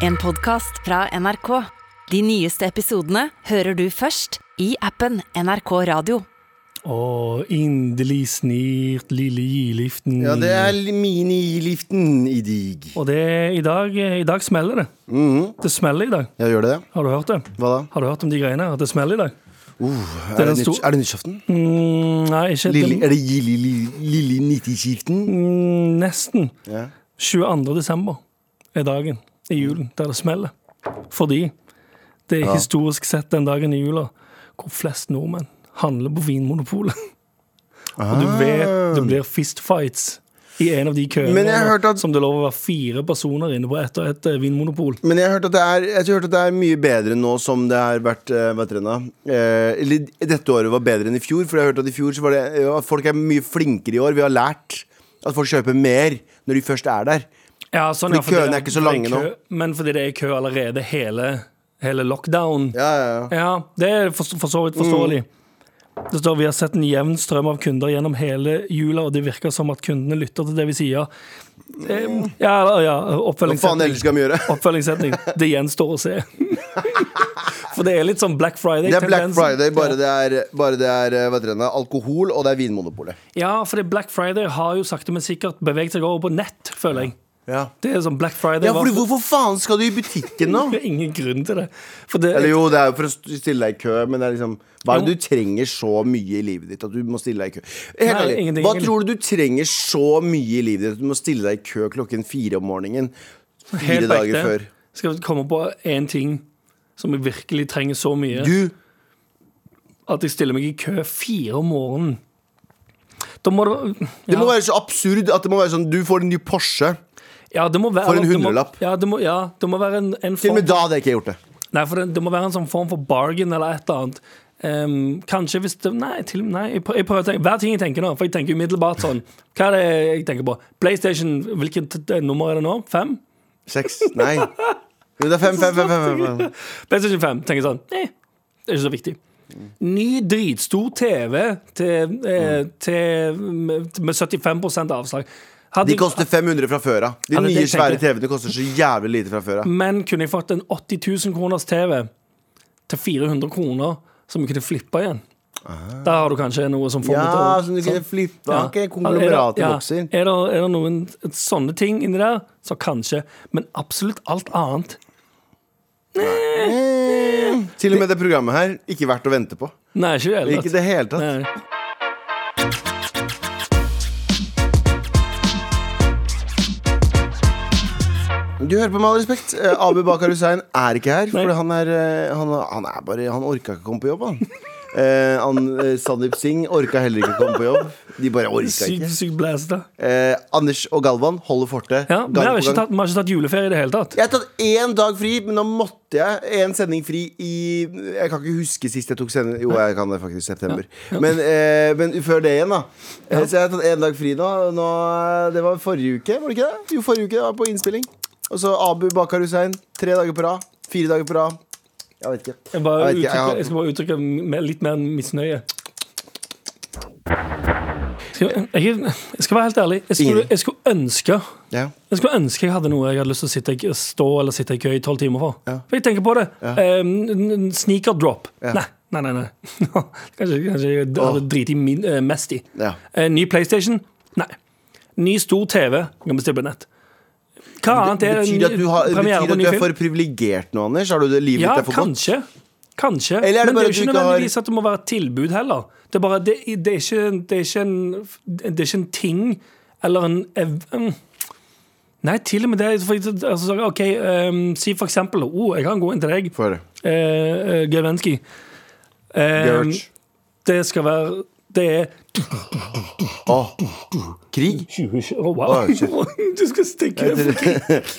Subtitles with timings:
[0.00, 1.48] En podcast fra NRK.
[2.10, 6.20] De nyeste episodene hører du først i appen NRK Radio.
[6.88, 12.94] Og inderlig snirt lille giliften Ja, det er miniliften i dig.
[12.96, 13.92] Og det er i dag,
[14.22, 14.86] i dag smeller det.
[15.60, 16.30] Det smeller i dag.
[16.40, 16.80] Ja, gjør det det?
[16.96, 17.38] Har du hørt det?
[17.60, 17.82] Hva da?
[17.92, 18.70] Har du hørt om de greiene?
[18.72, 19.36] At det smeller i dag?
[19.80, 19.96] Uh,
[20.36, 21.36] Det er det nytt, er det nyttårsaften?
[21.48, 23.20] Mm, nei, ikke Lille, den- er det
[24.04, 25.22] Lille 90-skiften?
[25.24, 26.50] mm, Nesten.
[26.68, 26.86] Ja.
[27.20, 27.74] 22.
[27.76, 28.18] desember
[28.74, 29.18] er dagen
[29.50, 30.52] i julen der det smeller.
[31.12, 31.50] Fordi
[32.30, 34.08] det er historisk sett den dagen i jula
[34.60, 35.48] hvor flest nordmenn
[35.82, 36.96] handler på Vinmonopolet.
[38.00, 40.20] Og du vet det blir fistfights
[40.60, 43.68] i en av de køene at- som det er lov å være fire personer inne
[43.68, 44.98] på etter ett eh, vinmonopol.
[45.02, 47.32] Men jeg har hørt at det er, jeg hørt at det er mye bedre nå
[47.40, 48.96] som det har vært eh, nå?
[49.24, 51.46] Eh, eller dette året var bedre enn i fjor.
[51.48, 53.96] For jeg har hørt at i fjor så var det ja, folk er mye flinkere
[53.96, 54.16] i år.
[54.16, 54.82] Vi har lært
[55.24, 57.26] at folk kjøper mer når de først er der.
[57.70, 60.32] Ja, sånn, Fordi ja, køene er ikke så lange kø, Men fordi det er kø
[60.34, 61.26] allerede hele,
[61.82, 62.72] hele lockdown.
[62.74, 63.28] Ja, ja, ja.
[63.38, 65.20] Ja, det er for, for så vidt forståelig.
[66.10, 69.22] Det står vi har sett en jevn strøm av kunder gjennom hele jula, og det
[69.26, 71.06] virker som at kundene lytter til det vi sier.
[71.86, 72.06] Eh,
[72.40, 73.96] Ja, ja, Hva faen ellers oppfølgingssetning.
[74.00, 74.40] skal vi gjøre?
[74.56, 75.14] Oppfølgingssetning.
[75.38, 76.16] Det gjenstår å se.
[77.76, 78.90] For det er litt sånn Black Friday.
[78.90, 79.30] Det er Black.
[79.36, 83.26] Friday, bare det er, bare det er eh, hva det, alkohol, og det er Vinmonopolet.
[83.38, 87.06] Ja, for Black Friday har jo sakte, men sikkert beveget seg over på nett, føler
[87.06, 87.18] jeg.
[87.50, 90.66] Ja, Det er sånn Black Friday ja fordi Hvorfor faen skal du i butikken nå?
[90.72, 91.66] Det er ingen grunn til det.
[92.12, 94.36] Det Eller jo, det er jo for å stille deg i kø, men det er
[94.36, 97.42] liksom Hva er det du trenger så mye i livet ditt at du må stille
[97.42, 97.64] deg i kø?
[97.98, 101.18] Helt ærlig, Hva tror du du trenger så mye i livet ditt at du må
[101.18, 103.10] stille deg i kø klokken fire om morgenen?
[103.70, 104.68] Fire Helt dager før.
[104.96, 106.40] Skal vi komme på én ting
[107.00, 108.70] som jeg virkelig trenger så mye, Du,
[110.10, 112.18] at jeg stiller meg i kø fire om morgenen.
[113.44, 116.24] Da må det det må være så absurd at det må være sånn Du får
[116.24, 116.94] en ny Porsche.
[117.54, 118.76] Ja, det må være, For en hundrelapp.
[118.82, 121.04] Ja, det må, ja, det må være en, en Til og med da hadde jeg
[121.04, 121.38] ikke gjort det.
[121.74, 124.22] Nei, for det, det må være en sånn form for bargain eller et eller annet.
[124.60, 127.70] Um, kanskje hvis det Nei, til, nei jeg, prøver, jeg prøver å tenke Hver ting
[127.72, 129.22] jeg tenker nå, for jeg tenker umiddelbart sånn
[129.56, 130.56] Hva er det jeg tenker på?
[130.84, 131.30] PlayStation,
[131.62, 132.74] hvilket eh, nummer er det nå?
[132.92, 133.14] Fem?
[133.72, 134.02] Seks?
[134.20, 134.34] Nei.
[134.36, 135.88] Jo, det er fem, fem, fem.
[135.88, 136.52] fem, fem, fem.
[136.92, 139.16] PlayStation 5 tenker sånn Nei, det er ikke så viktig.
[139.80, 141.40] Ny dritstor TV
[141.80, 145.32] til, eh, til, med, med 75 avslag.
[145.70, 147.12] Hadde De koster 500 fra før av.
[147.28, 147.98] De Ja, nye, svære.
[148.02, 149.66] TV-ene koster så jævlig lite fra før av.
[149.70, 150.98] Men kunne jeg fått en 80
[151.28, 152.08] 000 kroners TV
[152.90, 155.20] til 400 kroner som jeg kunne flippa igjen?
[156.06, 157.12] Da har du kanskje noe som får.
[157.12, 158.50] Ja, meg til å- så du kunne flippa.
[158.52, 158.64] Ja.
[158.66, 160.08] Okay, konglomeratet ja, vokser.
[160.10, 160.98] Er det, er det noen
[161.30, 163.22] sånne ting inni der, så kanskje.
[163.52, 164.96] Men absolutt alt annet
[166.16, 167.66] Nei.
[167.78, 169.68] Til og med det programmet her ikke verdt å vente på.
[169.94, 171.20] Nei, ikke det hele Ikke i det hele tatt.
[171.20, 171.79] Nei.
[178.60, 179.54] Du hører på Med all respekt.
[179.56, 181.30] Eh, Abu Bakar Hussein er ikke her.
[181.32, 184.42] For han er, eh, han, han er bare Han orka ikke komme på jobb, han.
[184.90, 187.92] Eh, han eh, Sandeep Singh orka heller ikke å komme på jobb.
[188.20, 189.08] De bare orka ikke.
[189.14, 189.78] sykt blæsta.
[189.96, 192.10] Eh, Anders og Galvan holder fortet.
[192.10, 194.18] Ja, vi har, ikke tatt, vi har ikke tatt juleferie i det hele tatt.
[194.18, 197.52] Jeg har tatt én dag fri, men nå måtte jeg en sending fri i
[197.86, 200.50] Jeg kan ikke huske sist jeg tok sending Jo, jeg kan det faktisk.
[200.50, 200.84] September.
[201.16, 202.82] Men, eh, men før det igjen, da.
[203.30, 204.54] Så jeg har tatt én dag fri nå.
[204.74, 204.88] nå.
[205.54, 206.98] Det var forrige uke, var det ikke det?
[206.98, 208.10] Jo, forrige uke det var på innspilling.
[208.50, 209.74] Og så Abu Bakar Hussein.
[209.98, 210.64] Tre dager på rad.
[210.90, 211.58] Fire dager på rad.
[212.20, 212.56] Jeg vet ikke.
[212.74, 214.16] Jeg, bare Jeg vet ikke, har- jeg skal bare uttrykke
[214.66, 215.62] litt mer misnøye.
[218.40, 220.02] Jeg, jeg skal være helt ærlig.
[220.08, 221.40] Jeg skulle, jeg skulle ønske
[221.72, 221.82] Ja.
[222.10, 224.74] Jeg skulle ønske jeg hadde noe jeg hadde lyst til å sitte, stå eller sitte
[224.74, 225.58] i kø i tolv timer for.
[225.66, 226.46] For jeg tenker på det.
[227.04, 228.48] N- sneaker drop.
[228.62, 229.32] Nei, nei, nei.
[229.32, 229.48] nei.
[230.38, 232.62] kanskje, kanskje jeg hadde driti eh, mest i.
[232.80, 232.94] Ja.
[233.14, 234.00] Eh, ny PlayStation?
[234.40, 234.46] Nei.
[235.20, 236.04] Ny stor TV?
[236.24, 236.86] Kan bestille på nett.
[237.82, 240.84] Hva annet er Betyr det at du, har, betyr at du er for privilegert nå,
[240.90, 241.10] Anders?
[241.10, 242.10] Har du det livet Ja, ditt er for godt?
[242.10, 242.42] kanskje.
[243.00, 243.38] Kanskje.
[243.40, 245.06] Eller er det Men det er jo ikke nødvendigvis har- at det må være et
[245.06, 245.82] tilbud heller.
[246.10, 249.10] Det er bare Det, det, er, ikke, det, er, ikke, en, det er ikke en
[249.12, 249.60] ting
[250.04, 250.46] eller en
[250.92, 251.14] mm.
[252.22, 252.88] Nei, til og med det.
[253.44, 254.00] Altså, OK,
[254.50, 256.80] um, si for eksempel oh, Jeg har en god en til deg, For høre.
[257.04, 258.34] uh, Gervenski.
[259.34, 260.08] Ehm, Gertz.
[260.66, 261.42] det skal være
[261.74, 262.06] Det er
[263.48, 263.66] Åh,
[264.54, 264.86] krig?
[265.38, 265.86] oh, Wow.
[265.88, 265.94] Oi.
[266.58, 267.30] Du skal stikke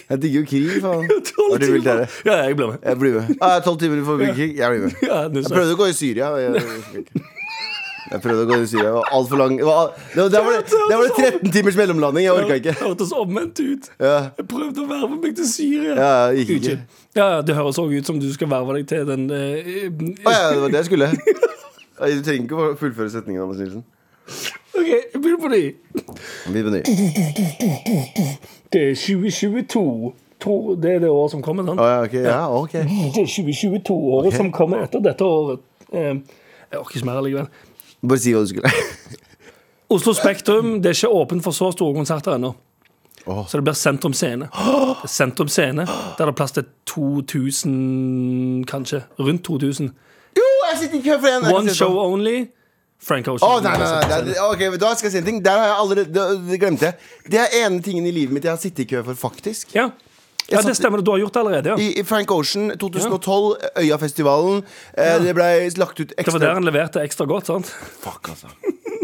[0.09, 1.05] Jeg digger jo krig, faen.
[1.07, 2.09] Har du militæret?
[2.25, 2.77] Ja, jeg blir med.
[2.83, 3.35] Jeg blir med.
[3.41, 4.57] Ah, Tolv timer for krig.
[4.57, 4.91] Jeg blir med.
[5.01, 6.31] Jeg prøvde å gå i Syria.
[8.11, 8.89] Jeg, prøvde å gå i Syria.
[8.89, 12.25] Det var altfor lang det var, det, var- der var det, var 13 timers mellomlanding.
[12.25, 12.73] Jeg orka ikke.
[12.75, 13.87] Det hørtes omvendt ut.
[14.01, 15.95] Jeg prøvde å verve meg til Syria.
[15.95, 16.75] ja gikk ikke.
[17.15, 19.87] Ja, Det høres òg ut som du skal verve deg til den eh,
[20.27, 21.09] Å ja, det var det jeg skulle.
[22.01, 23.43] Du trenger ikke å fullføre setningen.
[23.47, 23.83] Anders Nilsen
[24.78, 25.63] OK, jeg begynner på ny.
[26.48, 26.83] Vi begynner.
[28.74, 30.13] Det er 2022.
[30.42, 31.80] to, det er det året som kommer, sant?
[31.80, 32.72] Å, ja, ok, ja, ok.
[32.72, 34.38] Det er 2022-året Ok.
[34.39, 35.60] som kommer etter dette året.
[35.94, 36.16] Eh,
[36.72, 37.48] jeg orker ikke mer likevel.
[38.01, 38.72] Bare si hva du skulle.
[39.92, 42.54] Oslo Spektrum det er ikke åpent for så store konserter ennå.
[43.28, 43.44] Åh.
[43.45, 44.48] Så det blir Sentrum Scene.
[44.50, 45.86] Det er Sentrum Scene,
[46.18, 49.04] Der er plass til 2000, kanskje.
[49.19, 49.92] Rundt 2000.
[50.38, 51.54] Jo, jeg sitter i kø for en!
[51.56, 52.48] One show only.
[53.01, 53.63] Frank Ocean.
[53.63, 55.42] Da nei, nei, nei, nei, ok, vet skal jeg si en ting?
[55.45, 56.92] Der har jeg allerede, det, det.
[57.33, 59.74] Det er ene tingen i livet mitt jeg har sittet i kø for, faktisk.
[59.75, 59.88] Ja.
[60.51, 61.01] ja, det stemmer.
[61.01, 61.74] Du har gjort det allerede.
[61.74, 64.62] ja I, Frank Ocean 2012, Øyafestivalen.
[64.94, 65.50] Eh, Det ble
[65.81, 67.50] lagt ut Det var ekstra der han leverte ekstra godt.
[67.50, 67.74] sant?
[68.06, 68.53] Fuck, altså.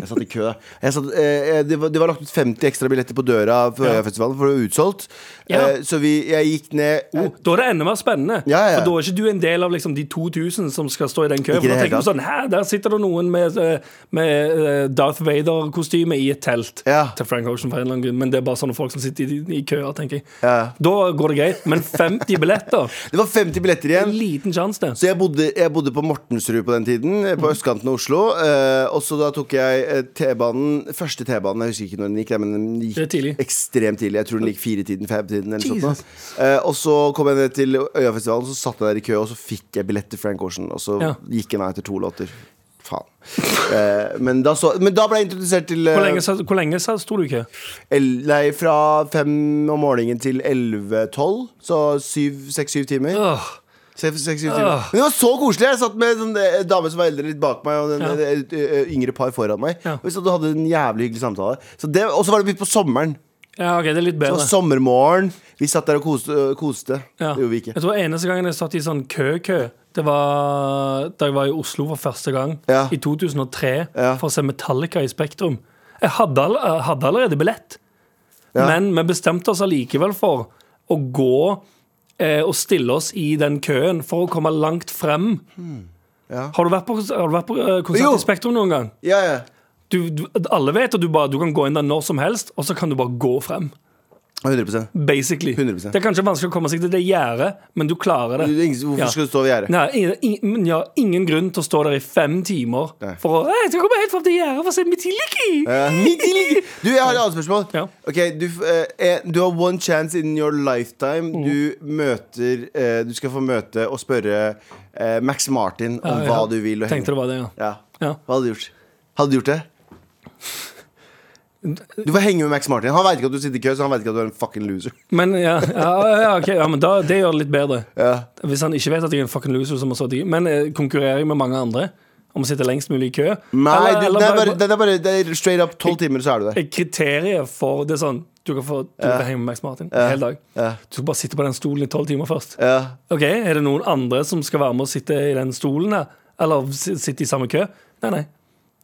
[0.07, 0.51] Jeg satt i kø.
[0.97, 4.01] Satt, eh, det, var, det var lagt ut 50 ekstra billetter på døra for Ja.
[4.05, 5.07] festivalen, for det var utsolgt.
[5.51, 5.61] Ja.
[5.75, 8.39] Eh, så vi, jeg gikk ned Oh, da er det enda mer spennende.
[8.49, 8.79] Ja, ja.
[8.79, 11.31] For da er ikke du en del av liksom, de 2000 som skal stå i
[11.35, 11.59] den køen.
[11.61, 13.79] For da tenker du sånn, Hæ, Der sitter det noen med, eh,
[14.11, 17.69] med eh, Darth Vader-kostyme i et telt til Frank Ocean.
[17.71, 19.61] for en eller annen grunn Men det er bare sånne folk som sitter i, i
[19.67, 20.25] køer, tenker jeg.
[20.43, 20.71] Ja.
[20.79, 21.65] Da går det greit.
[21.65, 24.09] Men 50 billetter Det var 50 billetter igjen.
[24.11, 24.93] En liten sjanse, det.
[24.99, 28.21] Så jeg bodde, jeg bodde på Mortensrud på den tiden, eh, på østkanten av Oslo.
[28.37, 32.11] Eh, og så da tok jeg eh, Eh, T-banen, første T-banen, jeg husker ikke når
[32.11, 33.33] den gikk, men den gikk tidlig.
[33.43, 34.21] ekstremt tidlig.
[34.21, 36.03] Jeg tror den gikk firetiden, femtiden eller noe sånt.
[36.43, 39.27] Eh, og så kom jeg ned til Øyafestivalen, så satt jeg der i kø, og
[39.31, 41.15] så fikk jeg billett til Frank Ocean, og så ja.
[41.31, 42.31] gikk jeg ned etter to låter.
[42.87, 43.07] Faen.
[43.75, 47.17] Eh, men, da så, men, da ble jeg introdusert til Hvor lenge, hvor lenge sto
[47.19, 47.43] du i kø?
[47.99, 48.75] Nei, fra
[49.11, 49.31] fem
[49.73, 51.49] om morgenen til elleve-tolv.
[51.59, 53.17] Så seks-syv timer.
[53.19, 53.47] Øh.
[53.97, 55.67] Men det var så koselig!
[55.71, 58.53] Jeg satt med en eh, dame som var eldre litt bak meg, og en, et
[58.93, 59.79] yngre par foran meg.
[59.97, 61.57] Og vi satt og hadde en jævlig hyggelig samtale.
[61.81, 63.17] Så det, og så var det midt på sommeren.
[63.57, 65.31] Ja, ok, det er litt bedre Så sommermorgen.
[65.57, 66.33] Vi satt der og koste.
[66.33, 66.99] Øh, koste.
[67.17, 67.33] Ja.
[67.33, 67.73] Det gjorde vi ikke.
[67.73, 69.59] Jeg tror eneste gangen jeg satt i sånn kø-kø,
[69.97, 72.59] det var da jeg var i Oslo for første gang.
[72.69, 72.83] Ja.
[72.93, 74.11] I 2003, ja.
[74.21, 75.57] for å se Metallica i Spektrum.
[76.03, 76.45] Jeg hadde,
[76.85, 77.79] hadde allerede billett,
[78.53, 80.51] men vi bestemte oss allikevel for
[80.93, 81.39] å gå
[82.23, 85.37] eh, og stille oss i den køen for å komme langt frem.
[86.27, 86.49] Ja.
[86.55, 88.15] Har du vært på, har du vært på eh, konsert Jo.
[88.17, 88.89] i Spektrum noen gang?
[89.05, 89.37] Ja, ja.
[89.93, 92.51] Du, du, alle vet at du, bare, du kan gå inn der når som helst,
[92.59, 93.69] og så kan du bare gå frem.
[94.43, 95.55] 100 Basically.
[95.55, 95.91] 100%.
[95.91, 98.45] Det er kanskje vanskelig å komme seg til det gjerdet, men du klarer det.
[98.83, 99.07] Hvorfor Ja.
[99.09, 99.69] skal du stå ved gjerdet?
[99.73, 103.15] Nei, ingen, ja, ingen grunn til å stå der i fem timer Nei.
[103.15, 105.49] for å Jeg skal komme helt fram til gjerdet for å se Mitiliki!
[105.65, 107.65] Ja, midt i like- Du, jeg har et annet spørsmål.
[107.73, 107.87] Ja.
[108.07, 108.45] Okay, du,
[108.99, 111.33] eh, du har one chance in your lifetime.
[111.33, 111.43] Mm.
[111.43, 114.55] Du møter eh, Du skal få møte og spørre
[114.95, 116.83] eh, Max Martin om hva du vil.
[116.83, 117.49] Og Tenkte det var det, ja.
[117.57, 117.73] Ja.
[118.01, 118.13] Ja.
[118.27, 118.69] Hva hadde du gjort?
[119.17, 119.63] Hadde du gjort det?
[121.75, 122.91] Du får henge med Max Martin.
[122.95, 124.29] Han veit ikke at du sitter i kø, så han vet ikke at du er
[124.29, 124.91] en fucking loser.
[125.11, 125.91] Men ja, ja,
[126.21, 127.79] ja, ok, ja men da, det gjør det litt bedre.
[127.99, 128.13] Ja.
[128.47, 130.47] Hvis han ikke vet at jeg er en fucking loser, som har stått i Men
[130.47, 131.89] eh, konkurrerer jeg med mange andre
[132.37, 133.27] om å sitte lengst mulig i kø?
[133.57, 135.97] Nei, Eller- det, eller det, er bare- det er bare det er straight up tolv
[135.97, 136.59] timer, så er du der.
[136.61, 140.09] er kriteriet for Det er sånn Du kan få du henge med Max Martin en
[140.11, 140.37] hele dag.
[140.55, 140.69] Ja.
[140.87, 142.55] Du skal bare sitte på den stolen i tolv timer først.
[142.61, 142.77] Ja.
[143.11, 145.91] Ok, Er det noen andre som skal være med og sitte i den stolen?
[146.39, 147.65] Eller sitte i samme kø?
[148.05, 148.21] Nei, nei.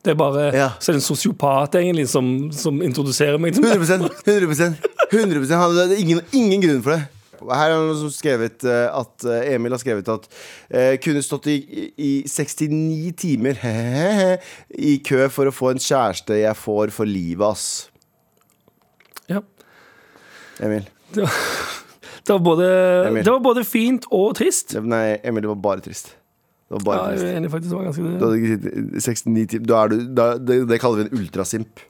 [0.03, 0.69] Det er bare Ja.
[0.79, 4.75] Så er det en sosiopat egentlig som, som introduserer meg til 100 100
[5.13, 7.03] 100% Han hadde ingen, ingen grunn for det.
[7.43, 10.27] Her er det noen som skrevet eh, at eh, Emil har skrevet at
[10.69, 11.57] eh, kunne stått i,
[11.99, 13.59] i 69 timer
[14.79, 17.67] i kø for å få en kjæreste jeg får for livet, ass.
[19.31, 19.43] Ja.
[20.63, 20.87] Emil.
[21.13, 21.37] Det var,
[22.23, 22.67] det, var både,
[23.19, 24.77] det var både fint og trist.
[24.79, 26.15] Nei, Emil, det var bare trist.
[26.71, 27.69] Var Ja, jeg er enig faktisk.
[27.69, 30.79] Det var ganske Du hadde ikke sittet 69 timer Da er du da, det, det
[30.81, 31.83] kaller vi en ultrasimp.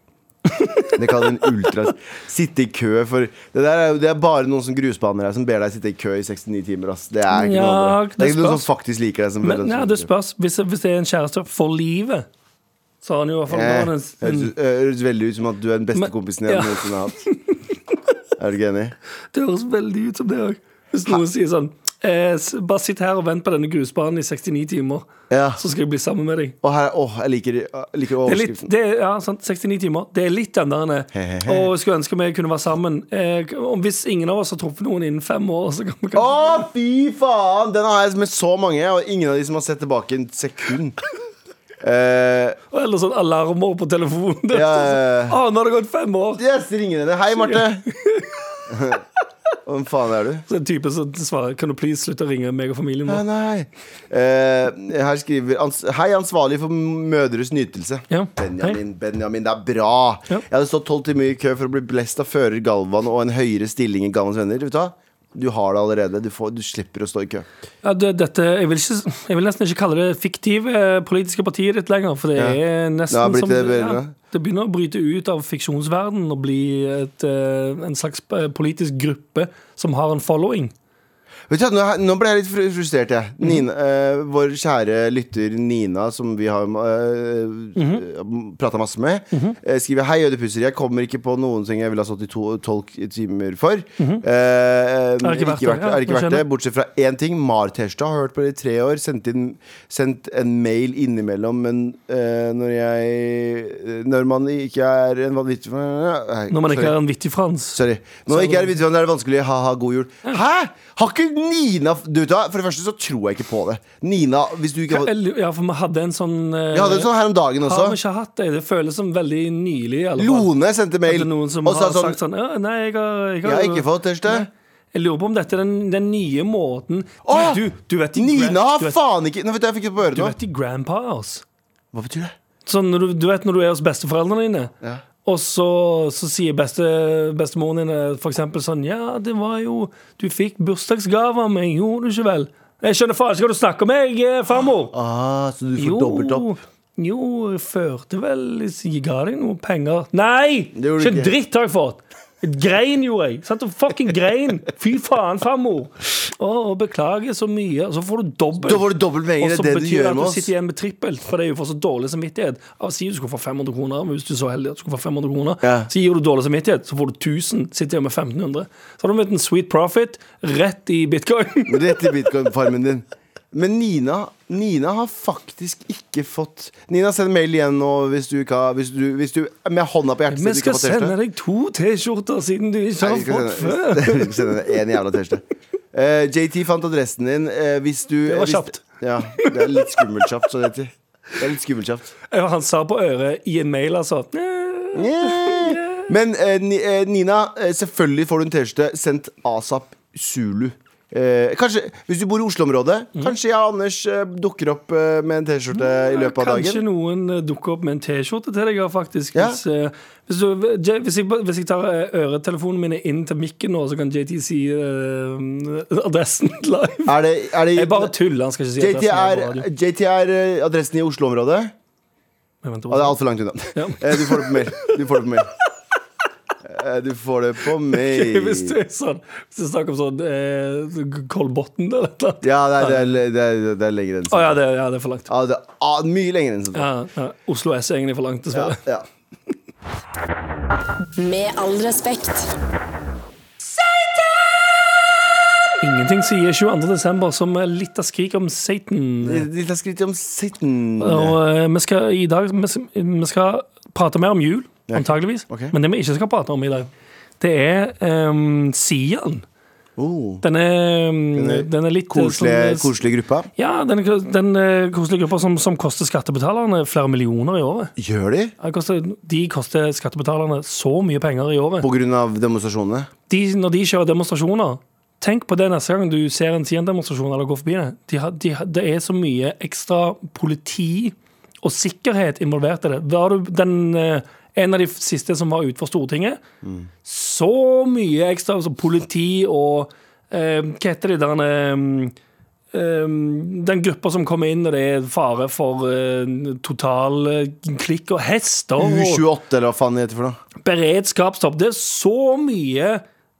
[0.99, 1.85] Det kaller vi en ultra
[2.27, 5.63] Sitte i kø for Det er, det er bare noen som grusbaner her som ber
[5.63, 6.91] deg sitte i kø i 69 timer.
[6.93, 7.07] Ass.
[7.13, 8.17] Det er ikke Ja, noe andre.
[8.17, 9.35] Det er ikke noen som faktisk liker deg.
[9.37, 10.33] Som Men ja, det spørs.
[10.37, 12.25] Hvis, hvis det er en kjæreste for livet,
[13.03, 15.47] så har han jo i hvert fall Eh, en, Høres en, høres veldig ut som
[15.53, 16.61] at du er den beste Men- kompisen jeg ja.
[16.67, 17.17] noensinne har hatt.
[18.43, 18.85] Er du ikke enig?
[19.35, 20.61] Det høres veldig ut som det òg.
[20.93, 21.71] Hvis noen sier sånn
[22.03, 25.47] eh, Bare sitt her og vent på denne grusbanen i 69 timer, Ja.
[25.57, 26.51] så skal jeg bli sammen med deg.
[26.63, 28.69] Og her, åh, jeg liker, jeg liker Det er litt, overskriften.
[28.69, 30.05] det er, ja, sant, 69 timer.
[30.13, 31.55] Det er litt den der Hehehe.
[31.57, 33.01] Og jeg skulle ønske vi kunne være sammen.
[33.11, 36.11] Eh, om hvis ingen av oss har truffet noen innen fem år, så kan vi
[36.13, 37.73] kanskje Å, fy faen!
[37.73, 40.29] Den har jeg med så mange, og ingen av de som har sett tilbake en
[40.31, 40.93] sekund.
[41.83, 42.47] Eh,
[42.79, 44.37] Eller sånn alarmer på telefonen.
[44.55, 45.23] ja, ja, ja.
[45.35, 46.37] Å, nå har det gått fem år!
[46.39, 47.17] Yes, ringer henne.
[47.19, 47.65] Hei, Marte.
[49.63, 50.31] Hvem faen er du?
[50.49, 53.19] Så en type som svarer Kan du please slutte å ringe meg og familien Nei,
[53.21, 53.29] vår?
[53.29, 53.65] nei.
[54.11, 58.01] Eh, her skriver ans Hei, ansvarlig for mødres nytelse.
[58.11, 58.25] Ja.
[58.39, 59.93] Benjamin, Benjamin, det er bra.
[60.29, 60.41] Ja.
[60.41, 63.21] Jeg hadde stått tolv timer i kø for å bli blest av fører Galvan og
[63.23, 64.59] en høyere stilling i Galvans venner.
[64.63, 64.89] Vet du hva?
[65.33, 66.21] Du har det allerede.
[66.23, 67.41] Du, får, du slipper å stå i kø.
[67.83, 71.45] Ja, det, dette, jeg, vil ikke, jeg vil nesten ikke kalle det fiktive eh, politiske
[71.47, 72.15] partiet ditt lenger.
[72.19, 72.51] For det Ja.
[72.53, 74.03] er nesten det som det ja.
[74.33, 78.93] Det begynner å bryte ut av fiksjonsverdenen og bli et, eh, en slags eh, politisk
[79.01, 79.47] gruppe
[79.77, 80.71] som har en following.
[81.51, 83.31] Vet du, nå, nå ble jeg litt frustrert, jeg.
[83.37, 83.47] Mhm.
[83.49, 88.55] Nina, uh, vår kjære lytter Nina, som vi har uh, Mhm.
[88.57, 89.21] prata masse med,
[89.65, 90.61] eh, skriver Hei, Ødepusser.
[90.61, 93.75] Jeg kommer ikke på noen ting jeg ville ha stått i to, tolv timer for.
[93.99, 94.21] Mhm.
[94.23, 97.37] Eh, Er ikke verdt det, vært, ja, ikke vært det, bortsett fra én ting.
[97.39, 98.95] Mar-T-skjorta har hørt på det i tre år.
[99.03, 99.57] Sendt, inn,
[99.89, 106.61] sendt en mail innimellom, men eh, når jeg Når man ikke er en vanvittig Når
[106.61, 106.93] man ikke sorry.
[106.93, 107.61] er en vittig frans.
[107.63, 107.97] Sorry.
[108.27, 109.43] Når man ikke er en vittig, er det vanskelig.
[109.43, 110.05] Ha-ha, god jul.
[110.23, 110.69] Hæ?!
[110.99, 113.77] Har ikke Nina Du vet hva, For det første så tror jeg ikke på det.
[114.05, 117.05] Nina, hvis du ikke har Ja, for vi hadde en sånn eh, Vi hadde en
[117.05, 117.99] sånn her om dagen Har vi også.
[118.01, 118.49] ikke hatt det?
[118.57, 120.03] Det føles som veldig nylig.
[120.21, 123.69] Lone sendte mail og sa sånn sagt sånn ja, Nei, jeg har, jeg Jeg har
[123.71, 124.35] ikke fått T-skjorte.
[124.93, 127.55] Jeg lurer på om dette er den, den nye måten Åh!
[127.57, 130.19] du, du vet Nina har faen ikke Nå vet jeg, jeg fikk det på øret
[130.19, 131.41] du vet i Grandpa House.
[131.93, 132.31] Hva betyr det?
[132.69, 134.99] Sånn du, du vet når du er hos besteforeldrene dine, Ja.
[135.23, 135.67] Og så,
[136.11, 136.83] så sier beste,
[137.39, 139.85] bestemoren din for eksempel sånn Ja, det var jo
[140.19, 142.45] Du fikk bursdagsgave av meg, gjorde du ikke vel?
[142.83, 144.89] Jeg skjønner faen ikke hva du snakker om, jeg, eh, farmor.
[144.91, 146.65] Ah, så du får dobbelt opp?
[146.99, 150.09] Jo, jeg førte vel Jeg ga deg noe penger.
[150.11, 150.67] Nei!
[150.75, 152.03] Ikke en dritt har jeg fått.
[152.43, 153.37] Grein gjorde jeg.
[153.47, 154.57] Satt og fucking grein.
[154.81, 155.85] Fy faen, farmor.
[156.43, 157.85] Å, beklager så mye.
[157.87, 158.67] Og så får du dobbelt.
[158.73, 159.49] Da får du dobbelt Og penger.
[159.53, 160.35] Det så det du betyr det gjør at med du oss.
[160.35, 162.59] sitter igjen med trippelt, for det er jo for så dårlig samvittighet.
[162.83, 164.83] Av Si du skulle få 500 kroner, men hvis du er så heldig at du
[164.83, 165.75] skulle få 500 kroner, Ja.
[165.87, 168.67] så gir du dårlig samvittighet, så får du 1000, sitter igjen med 1500.
[168.97, 171.47] Så har du møtt en sweet profit rett i bitcoin.
[171.79, 173.03] Rett i bitcoin-farmen din.
[173.53, 178.59] Men Nina Nina har faktisk ikke fått Nina, send mail igjen nå hvis du ikke
[178.59, 182.41] har hvis du, hvis du, Med hånda på hjertet Vi skal sende deg to T-skjorter
[182.45, 184.01] siden du ikke har fått sende- før.
[184.21, 185.59] vi skal sende en jævla T-skjorte.
[185.93, 187.49] Uh, JT fant adressen din.
[187.51, 188.81] Uh, hvis du Det var hvis- kjapt.
[189.03, 190.51] Ja, det er litt skummelt kjapt.
[190.53, 190.87] Så Det
[191.43, 192.13] er litt skummelt kjapt.
[192.31, 194.23] Ja, Han sa på øret i en mail, altså.
[194.33, 195.89] Yeah.
[196.13, 200.69] Men uh, eh, Nina, eh, selvfølgelig får du en T-skjorte sendt ASAP Zulu.
[201.13, 203.21] Eh, kanskje, Hvis du bor i Oslo-området, Mm.
[203.21, 206.73] kanskje jeg og Anders eh, dukker opp eh, med en T-skjorte i løpet av Kanskje
[206.79, 206.85] dagen.
[206.87, 209.35] noen eh, dukker opp med en T-skjorte til deg, ja, faktisk.
[209.37, 209.49] Ja.
[209.51, 209.89] Hvis, eh,
[210.25, 213.83] hvis, du, J- hvis, jeg, hvis jeg tar eh, øretelefonene mine inn til mikken nå,
[213.91, 217.05] så kan JT si eh, adressen live.
[217.05, 218.45] Er det, er det Jeg bare tuller.
[218.49, 219.13] Han skal ikke si JT adressen.
[219.13, 219.75] er, på radio.
[219.85, 221.61] JT er eh, adressen i Oslo-området.
[222.63, 223.53] Jeg venter Ja, det er altfor langt unna.
[223.75, 223.85] Ja.
[224.01, 224.73] Eh, Du får det på mail.
[224.97, 225.45] Du får det på mail.
[226.83, 228.37] Eh, Du får det på mail.
[228.45, 230.99] Hvis du er sånn Hvis du snakker om sånn eh,
[231.31, 232.47] Kolbotn eller et eller annet.
[232.49, 234.43] Ja, det er, det er, det er, det er lenger enn Å sånn.
[234.45, 235.31] ja, det, ja, det er for langt.
[235.31, 236.79] Ja, det er ah, mye lenger enn sånn.
[236.79, 237.27] Ja, ja.
[237.55, 238.77] Oslo S er egentlig for langt, dessverre.
[238.89, 239.01] ja.
[241.19, 242.31] Med all respekt.
[245.83, 246.85] Ingenting sier 22.
[246.87, 249.01] desember som er litt av skrik om Satan.
[249.51, 251.01] Litt av skrik om Satan.
[251.03, 252.69] Og eh, vi skal i dag vi
[253.03, 253.59] vi skal
[253.93, 254.61] prate mer om jul,
[254.91, 255.47] antageligvis.
[255.49, 255.71] Okay.
[255.73, 256.85] Men det vi ikke skal prate om i dag,
[257.43, 259.43] det er um, Sian.
[259.93, 260.39] Oh.
[260.41, 261.11] Den er,
[261.53, 263.41] er den er litt Koselig Koselige, sånn- koselig gruppa.
[263.61, 264.01] Ja, den,
[264.33, 267.91] den eh, koselige gruppa som, som koster skattebetalerne flere millioner i året.
[268.01, 268.47] Gjør de?
[268.73, 269.03] Koster,
[269.35, 271.85] de koster skattebetalerne så mye penger i året.
[272.17, 273.03] Av demonstrasjonene?
[273.29, 274.81] De, når de kjører demonstrasjoner
[275.23, 277.91] Tenk på det neste gang du ser en Sian-demonstrasjon eller går forbi det.
[278.11, 281.13] De de, det er så mye ekstra politi
[281.63, 282.97] og sikkerhet involvert i det.
[283.13, 286.41] Var du den, eh, en av de siste som var utenfor Stortinget?
[287.03, 287.49] Så
[287.89, 289.91] mye ekstra altså politi og
[290.29, 291.83] eh, Hva heter de der eh,
[292.77, 293.07] eh,
[293.69, 296.29] Den gruppa som kommer inn når det er fare for eh,
[296.65, 298.81] total eh, klikk og hester.
[298.83, 300.61] U28, eller hva faen det heter for noe?
[300.69, 301.57] Beredskapstopp.
[301.59, 302.91] Det er så mye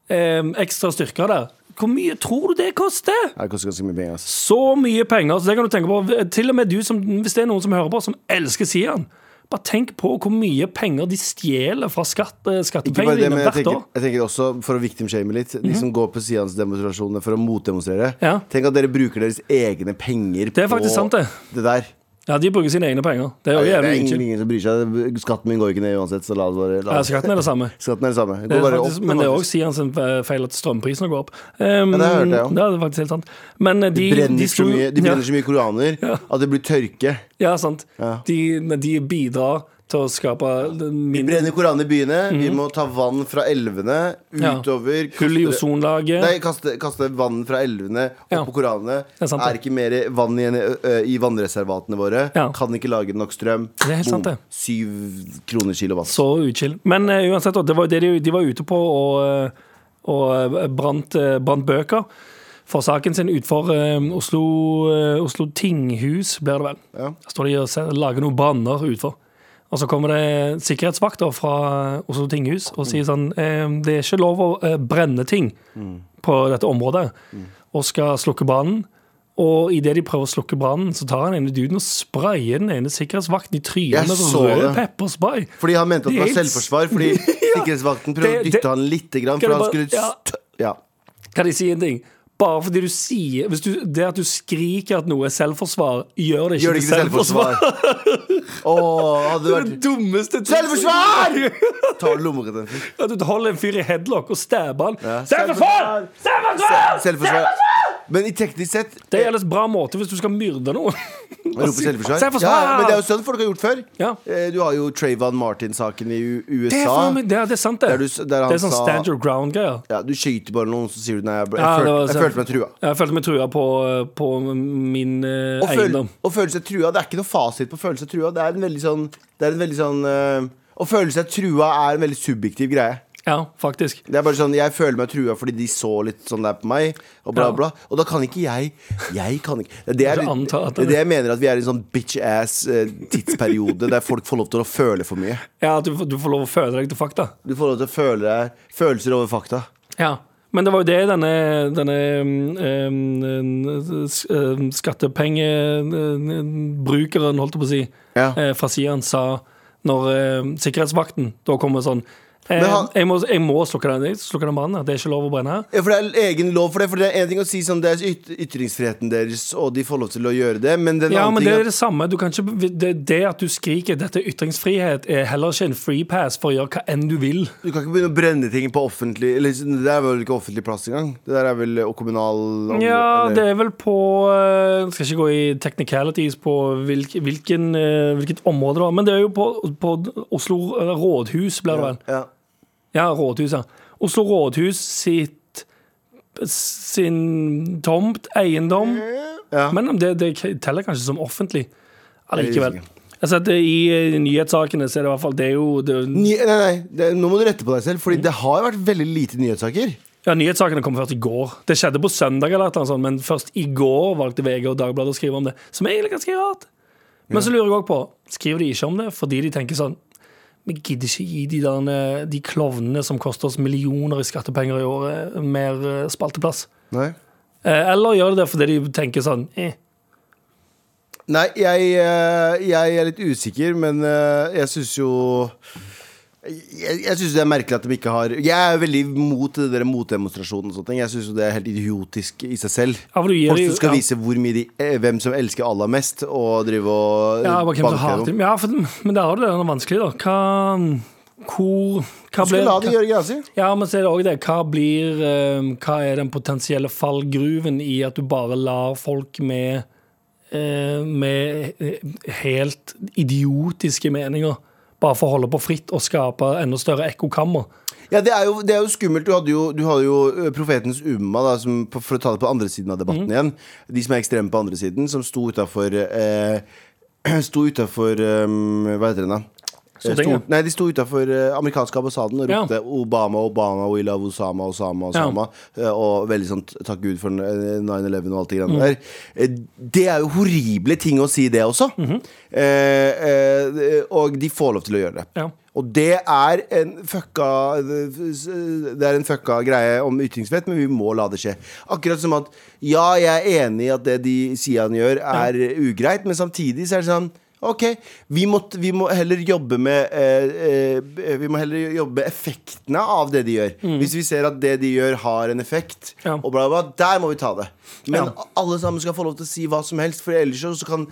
[0.10, 1.51] eh, ekstra styrker der.
[1.74, 3.32] Hvor mye tror du det koster?
[3.34, 4.20] Det koster ganske mye penger.
[4.22, 5.39] Så mye penger.
[5.41, 6.25] Så det kan du tenke på.
[6.36, 9.08] Til og med du, som, hvis det er noen som hører på, som elsker Sian.
[9.53, 13.57] Bare tenk på hvor mye penger de stjeler fra skatt, eh, skattepengene dine jeg hvert
[13.60, 13.83] tenker, år.
[13.93, 18.15] jeg tenker også, for å victimshame litt, de som går på Sians-demonstrasjonene for å motdemonstrere.
[18.24, 18.39] Ja.
[18.50, 21.27] Tenk at dere bruker deres egne penger Det er faktisk sant, det.
[21.53, 21.86] det der.
[22.24, 23.34] Ja, de bruker sine egne penger.
[23.44, 25.18] Det er jo jævlig ingen, ingen som bryr seg.
[25.20, 27.44] Skatten min går ikke ned uansett, så la oss bare la Ja, skatten er det
[27.44, 27.68] samme.
[27.84, 28.38] Skatten er det samme.
[28.48, 29.08] Det er faktisk, opp.
[29.10, 29.82] men det er òg Sians
[30.30, 31.34] feil at strømprisene går opp.
[31.60, 33.34] Um, Ja, det har jeg hørt, det ja det er faktisk helt sant.
[33.60, 35.27] Men eh, de, De brenner, de så mye, de brenner ja.
[35.27, 37.18] så mye koraner at det blir tørke.
[37.44, 37.84] Ja, sant.
[38.30, 38.39] De,
[38.88, 40.50] de bidrar til å skape
[41.13, 42.19] Vi brenner koraner i byene.
[42.33, 44.00] Vi må ta vann fra elvene
[44.33, 45.12] utover Ja.
[45.19, 46.21] hull i ozonlaget.
[46.25, 48.43] Nei, kaste, kaste vann fra elvene opp Ja.
[48.45, 49.03] på koranene.
[49.21, 50.57] er sant, er ikke mer vann igjen
[51.05, 52.31] i vannreservatene våre.
[52.35, 52.50] Ja.
[52.51, 53.69] Kan ikke lage nok strøm.
[53.77, 54.38] Det er helt sant, det.
[54.50, 54.89] Syv
[55.45, 56.07] kroner kilowatt.
[56.07, 56.79] Så uchill.
[56.83, 58.79] Men uh, uansett, det var det de, de var ute på
[60.03, 62.03] og eh, brant, brant bøker
[62.65, 63.69] for saken sin utenfor
[64.15, 64.41] Oslo,
[65.23, 66.77] Oslo tinghus, blir det vel.
[66.95, 67.09] Ja.
[67.12, 69.15] Der står de og lager noen banner utenfor.
[69.74, 71.53] Og så kommer det sikkerhetsvakter fra
[72.06, 75.48] Oslo tinghus og sier sånn Det er ikke lov å eh, brenne ting
[76.24, 77.08] på dette området,
[77.74, 78.84] og skal slukke brannen.
[79.42, 82.70] Og idet de prøver å slukke brannen, så tar han ene duden og sprayer den
[82.70, 84.20] ene sikkerhetsvakten i trynet med
[84.62, 85.48] rød pepperspray.
[85.58, 86.92] Fordi han mente at det var selvforsvar.
[86.94, 87.08] Fordi
[87.56, 90.12] sikkerhetsvakten prøvde å det- dytte han litt, grann, for han skulle ja.
[90.62, 90.74] Ja.
[91.34, 92.03] Kan jeg si en ting?
[92.41, 96.49] Bare fordi du sier hvis du, Det at du skriker at noe er selvforsvar, gjør
[96.53, 97.53] det ikke Gjør det ikke selvforsvar?
[98.65, 100.41] Åh, hadde det Det dummeste.
[100.49, 101.37] Selvforsvar!
[102.01, 102.67] Du lommeretten?
[102.99, 104.97] At du holder en fyr i headlock og stabber han.
[105.03, 105.19] Ja.
[105.29, 106.07] Selvforsvar!
[106.25, 106.99] Selvforsvar!
[107.05, 107.82] Selvforsvar.
[108.10, 110.95] Men i teknisk sett Det er en bra måte hvis du skal myrde noen.
[111.43, 112.19] Rope selvforsvar.
[112.41, 113.81] Ja, men det er jo sånn folk har gjort før.
[114.00, 114.10] Ja.
[114.25, 116.83] Eh, Du har jo Trayvon Martin-saken i U- Det er, USA.
[116.89, 117.89] faen meg- det, er- det er sant, det.
[117.93, 119.83] Der du s- der han det er sånn sa- stand your ground-greier.
[119.89, 121.38] Ja, du skyter bare noen, så sier du nei.
[121.43, 122.69] Jeg, ble- Ja, det følte, var jeg følte meg trua.
[122.81, 123.63] Jeg følte meg trua på,
[124.15, 126.10] på min eh, Å føle, eiendom.
[126.24, 128.33] å føle seg trua, det er ikke noe fasit på følelse seg trua.
[128.33, 129.07] Det er en veldig sånn,
[129.39, 133.00] det er en veldig sånn eh, Å føle seg trua er en veldig subjektiv greie.
[133.25, 134.01] Ja, faktisk.
[134.03, 136.68] Det er bare sånn, Jeg føler meg trua fordi de så litt sånn der på
[136.68, 136.98] meg.
[137.25, 137.51] Og bla Ja.
[137.56, 138.74] bla Og da kan ikke jeg
[139.15, 140.15] Jeg kan ikke Det er,
[140.75, 144.38] det, jeg mener at vi er i en sånn bitch-ass eh, tidsperiode der folk får
[144.42, 145.38] lov til å føle for mye.
[145.62, 147.30] Ja, du, du får lov å føle deg til fakta.
[147.48, 149.63] Du får lov til å føle deg følelser over fakta.
[149.98, 150.18] Ja.
[150.53, 151.32] Men det var jo det denne,
[151.74, 151.98] denne
[154.30, 157.82] um, skattepengebrukeren, holdt jeg på å si,
[158.15, 158.34] Ja.
[158.38, 159.39] eh, fra Sian sa
[159.86, 162.03] når eh, sikkerhetsvakten da kommer sånn
[162.50, 164.83] han- jeg, må, jeg må slukke den, jeg slukke den brannen.
[164.85, 165.63] Det er ikke lov å brenne her.
[165.71, 166.89] Ja, for det er egen lov for det.
[166.89, 169.83] For det er en ting å si sånn Det er yt ytringsfriheten deres, og de
[169.83, 172.07] får lov til å gjøre det, men den Ja, men det er det samme.
[172.12, 172.29] Ikke,
[172.77, 176.51] det, det at du skriker 'dette er ytringsfrihet', er heller ikke en free pass for
[176.51, 177.47] å gjøre hva enn du vil.
[177.63, 180.63] Du kan ikke begynne å brenne ting på offentlig Eller Det er vel ikke offentlig
[180.63, 181.13] plass engang?
[181.25, 183.95] Det der er vel og kommunal Ja, eller- det er vel på
[184.33, 186.53] eh, Skal ikke gå i technicalities på
[186.85, 189.47] hvilk, hvilken, eh, hvilket område det var, men det er jo på,
[189.79, 189.93] på
[190.31, 191.97] Oslo eh, rådhus, blir det vel.
[192.07, 192.13] ja.
[192.13, 192.23] Ja,
[193.01, 193.79] rådhuset.
[194.03, 195.65] Oslo rådhus sitt
[196.50, 198.97] sin tomt, eiendom.
[199.53, 199.69] Ja.
[199.75, 200.33] Men det, det
[200.63, 201.67] teller kanskje som offentlig
[202.33, 202.79] allikevel.
[203.24, 205.94] Sett det I eh, nyhetssakene så er det i hvert fall Det er jo det,
[206.11, 208.81] Ny, nei, nei, det, nå må du rette på deg selv, Fordi det har vært
[208.83, 209.94] veldig lite nyhetssaker.
[210.27, 211.53] Ja, Nyhetssakene kom først i går.
[211.68, 215.11] Det skjedde på søndag, eller noe sånt, men først i går valgte VG og Dagbladet
[215.11, 215.51] å skrive om det.
[215.72, 216.68] Som er egentlig ganske rart.
[217.31, 218.00] Men så lurer jeg også på
[218.33, 219.94] Skriver de ikke om det fordi de tenker sånn
[220.67, 224.87] Vi gidder ikke gi de, der, de klovnene som koster oss millioner i skattepenger i
[224.87, 226.67] året, mer eh, spalteplass.
[226.95, 227.11] Nei,
[227.63, 229.77] Eh, Eller gjør de det fordi de tenker sånn eh,
[231.31, 235.11] nei jeg, eh, jeg er litt usikker, men eh, jeg syns jo
[236.44, 239.70] jeg, jeg synes det er merkelig at de ikke har Jeg er veldig mot det
[239.72, 241.00] der motdemonstrasjonen og sånne ting.
[241.00, 243.00] Jeg syns det er helt idiotisk i seg selv.
[243.14, 244.00] Ja, Folk som skal ja.
[244.01, 244.18] vise
[244.58, 248.44] de, eh, hvem som elsker Allah mest, og drive og Ja, banke dem.
[248.44, 250.12] Ja, for, men der har du det noe vanskelig, da.
[250.20, 251.00] Hva
[251.48, 252.03] Hvor
[252.34, 253.40] Hva skal la de gjøre greia si.
[253.56, 254.36] Ja, men så er det også det.
[254.44, 259.86] Hva blir eh, Hva er den potensielle fallgruven i at du bare lar folk med
[260.51, 261.74] eh, Med
[262.44, 264.60] helt idiotiske meninger
[265.03, 267.68] bare for å holde på fritt og skape enda større ekkokammer?
[268.11, 269.25] Ja, det er, jo, det er jo skummelt.
[269.25, 270.18] Du hadde jo, du hadde jo
[270.53, 273.33] profetens umma, da, som, for å ta det på andre siden av debatten mm.
[273.33, 273.53] igjen.
[273.98, 276.61] De som er ekstreme på andre siden, som sto utafor eh,
[277.48, 279.52] Sto utafor um, Hva heter den, da?
[280.05, 280.16] Eh?
[280.18, 282.61] Sto, nei, de sto utafor amerikanske ambassaden og Ja.
[282.61, 285.48] ropte 'Obama, Obama, we love Osama, Osama, Osama'.
[285.77, 288.79] eh, Og veldig sånn 'takk Gud for eh, 9-11' og alt det grann mm.
[288.79, 288.98] der.
[289.35, 289.48] Eh,
[289.94, 291.92] Det er jo horrible ting å si, det også.
[291.98, 292.22] Mhm.
[292.51, 295.25] eh, eh, og de får lov til å gjøre det.
[295.35, 295.50] Ja.
[295.75, 301.16] Og det er en fucka Det er en fucka greie om ytringsfrihet, men vi må
[301.16, 301.55] la det skje.
[301.89, 302.46] Akkurat som at
[302.79, 306.85] ja, jeg er enig i at det de sier han gjør, er ugreit, men samtidig
[306.87, 307.31] så er det sånn
[307.69, 307.83] OK,
[308.33, 313.31] vi må, vi må heller jobbe med eh, eh, Vi må heller jobbe effektene av
[313.33, 313.73] det de gjør.
[314.01, 316.25] Hvis vi ser at det de gjør, har en effekt, Mm.
[316.25, 316.33] Ja.
[316.43, 317.67] og bla, bla, der må vi ta det.
[318.07, 318.45] Men Ja.
[318.59, 321.07] alle sammen skal få lov til å si hva som helst, for ellers så kan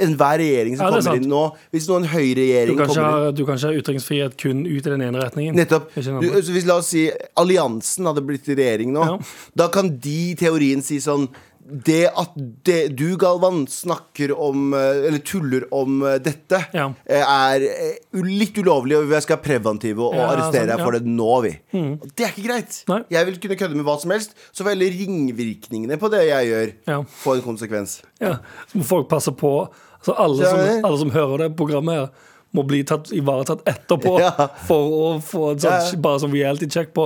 [0.00, 1.22] enhver regjering som Ja, er kommer sant.
[1.22, 4.64] inn nå Hvis nå en høyreregjering kommer inn ha, du kan ikke ha ytringsfrihet kun
[4.66, 5.54] ut i den ene retningen.
[5.56, 5.90] Nettopp.
[5.94, 9.20] Du, hvis la oss si alliansen hadde blitt i regjering nå,
[9.56, 11.28] da kan de i teorien si sånn
[11.86, 12.32] det at
[12.66, 16.88] det, du, Galvan, snakker om eh, Eller tuller om eh, dette, Ja.
[17.06, 17.64] eh, er
[18.24, 21.52] litt ulovlig, og vi skal preventive og Ja, arrestere sånn, deg for det nå, vi.
[21.76, 21.92] Mm.
[22.16, 22.80] Det er ikke greit.
[22.90, 23.00] Nei.
[23.14, 26.50] Jeg vil kunne kødde med hva som helst, så får heller ringvirkningene på det jeg
[26.50, 26.74] gjør,
[27.22, 28.00] få en konsekvens.
[28.20, 28.36] Ja,
[28.70, 29.54] så må folk passe på
[30.00, 32.10] altså alle, som, alle som hører det programmet her,
[32.50, 34.32] må bli tatt, ivaretatt etterpå Ja.
[34.66, 37.04] for å få en sånn, Ja, bare sånn reality check på